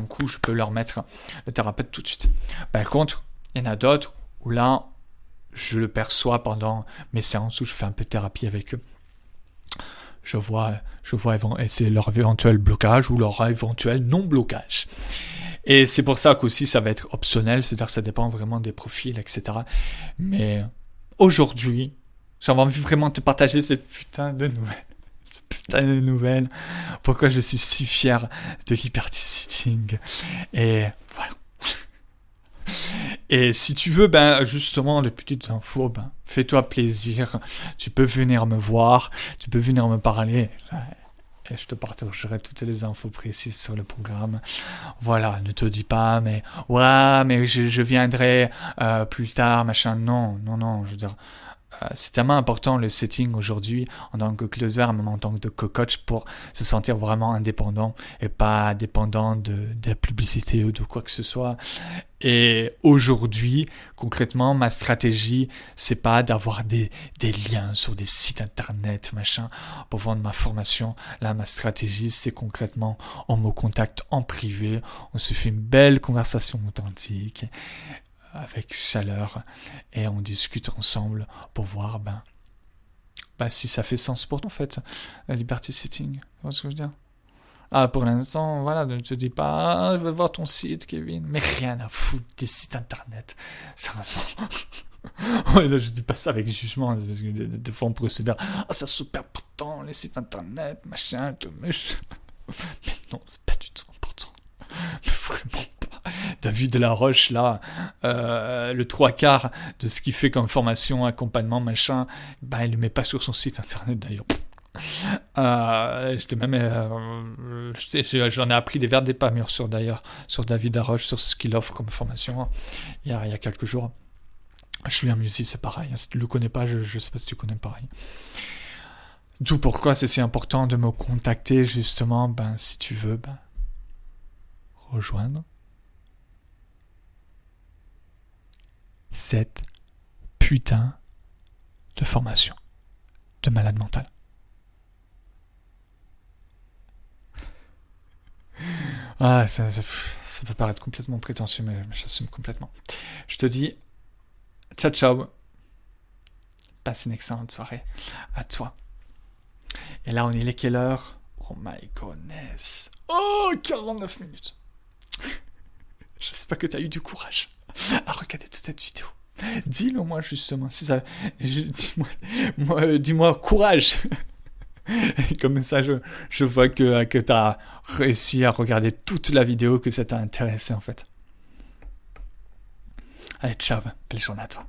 [0.08, 1.00] coup, je peux leur mettre
[1.46, 2.28] le thérapeute tout de suite.
[2.70, 3.24] Par contre,
[3.56, 4.84] il y en a d'autres où là,
[5.52, 8.80] je le perçois pendant mes séances où je fais un peu de thérapie avec eux.
[10.22, 14.86] Je vois, je vois, et c'est leur éventuel blocage ou leur éventuel non-blocage.
[15.68, 18.72] Et c'est pour ça qu'aussi ça va être optionnel, c'est-à-dire que ça dépend vraiment des
[18.72, 19.58] profils, etc.
[20.18, 20.64] Mais
[21.18, 21.92] aujourd'hui,
[22.40, 24.84] j'avais envie vraiment de te partager cette putain de nouvelle.
[25.30, 26.48] Cette putain de nouvelle.
[27.02, 28.30] Pourquoi je suis si fier
[28.66, 29.98] de Liberty Sitting.
[30.54, 31.32] Et voilà.
[33.28, 37.38] Et si tu veux, ben, justement, des petites infos, ben, fais-toi plaisir.
[37.76, 40.48] Tu peux venir me voir, tu peux venir me parler
[41.50, 44.40] et je te partagerai toutes les infos précises sur le programme.
[45.00, 49.96] Voilà, ne te dis pas, mais ouais, mais je, viendrai euh, plus tard, machin.
[49.96, 51.14] Non, non, non, je veux dire,
[51.94, 55.98] c'est tellement important le setting aujourd'hui en tant que closer, même en tant que coach
[55.98, 61.02] pour se sentir vraiment indépendant et pas dépendant de, de la publicité ou de quoi
[61.02, 61.56] que ce soit.
[62.20, 69.12] Et aujourd'hui, concrètement, ma stratégie, c'est pas d'avoir des, des liens sur des sites internet,
[69.12, 69.50] machin,
[69.88, 70.96] pour vendre ma formation.
[71.20, 72.98] Là, ma stratégie, c'est concrètement,
[73.28, 74.80] on me contacte en privé,
[75.14, 77.44] on se fait une belle conversation authentique
[78.32, 79.42] avec chaleur
[79.92, 82.22] et on discute ensemble pour voir ben,
[83.38, 84.80] ben si ça fait sens pour toi en fait,
[85.28, 86.16] la liberty sitting.
[86.16, 86.90] Tu vois ce que je veux dire?
[87.70, 91.24] Ah, pour l'instant, voilà, ne te dis pas, ah, je vais voir ton site, Kevin.
[91.26, 93.36] Mais rien à foutre des sites internet.
[93.74, 94.22] Sérieusement.
[95.54, 98.22] ouais, là, je dis pas ça avec jugement, parce que des, fois on pourrait se
[98.22, 101.68] dire, ah, c'est super important, les sites internet, machin, tout, mais
[103.12, 104.32] non, c'est pas du tout important.
[105.04, 105.64] Mais vraiment
[106.42, 107.60] David Laroche, là,
[108.04, 112.06] euh, le trois quarts de ce qu'il fait comme formation, accompagnement, machin,
[112.42, 114.26] bah, il le met pas sur son site internet d'ailleurs.
[115.38, 117.72] Euh, même, euh,
[118.28, 121.56] j'en ai appris des verres des pas sur d'ailleurs, sur David Laroche, sur ce qu'il
[121.56, 122.46] offre comme formation
[123.04, 123.90] il y a, il y a quelques jours.
[124.86, 125.90] Julien Musi, c'est pareil.
[125.96, 127.84] Si tu le connais pas, je, je sais pas si tu connais pareil.
[129.40, 133.38] D'où pourquoi c'est si important de me contacter justement, ben si tu veux, ben
[134.90, 135.44] rejoindre
[139.10, 139.62] cette
[140.38, 140.96] putain
[141.96, 142.54] de formation
[143.42, 144.10] de malade mental.
[149.20, 149.68] Ah, ça,
[150.46, 152.70] peut paraître complètement prétentieux, mais j'assume complètement.
[153.26, 153.76] Je te dis,
[154.76, 155.26] ciao ciao.
[156.84, 157.84] passe une excellente soirée
[158.34, 158.76] à toi.
[160.06, 161.18] Et là, on est les quelle heure
[161.50, 162.90] Oh my goodness.
[163.08, 164.57] Oh, 49 minutes.
[166.20, 167.48] J'espère que tu as eu du courage
[168.06, 169.06] à regarder toute cette vidéo.
[169.66, 171.02] Dis-le moi justement, si ça,
[171.40, 173.98] dis-moi, dis-moi courage.
[175.40, 179.90] comme ça, je, vois que, que tu as réussi à regarder toute la vidéo, que
[179.90, 181.06] ça t'a intéressé en fait.
[183.40, 184.66] Allez, ciao, belle journée à toi.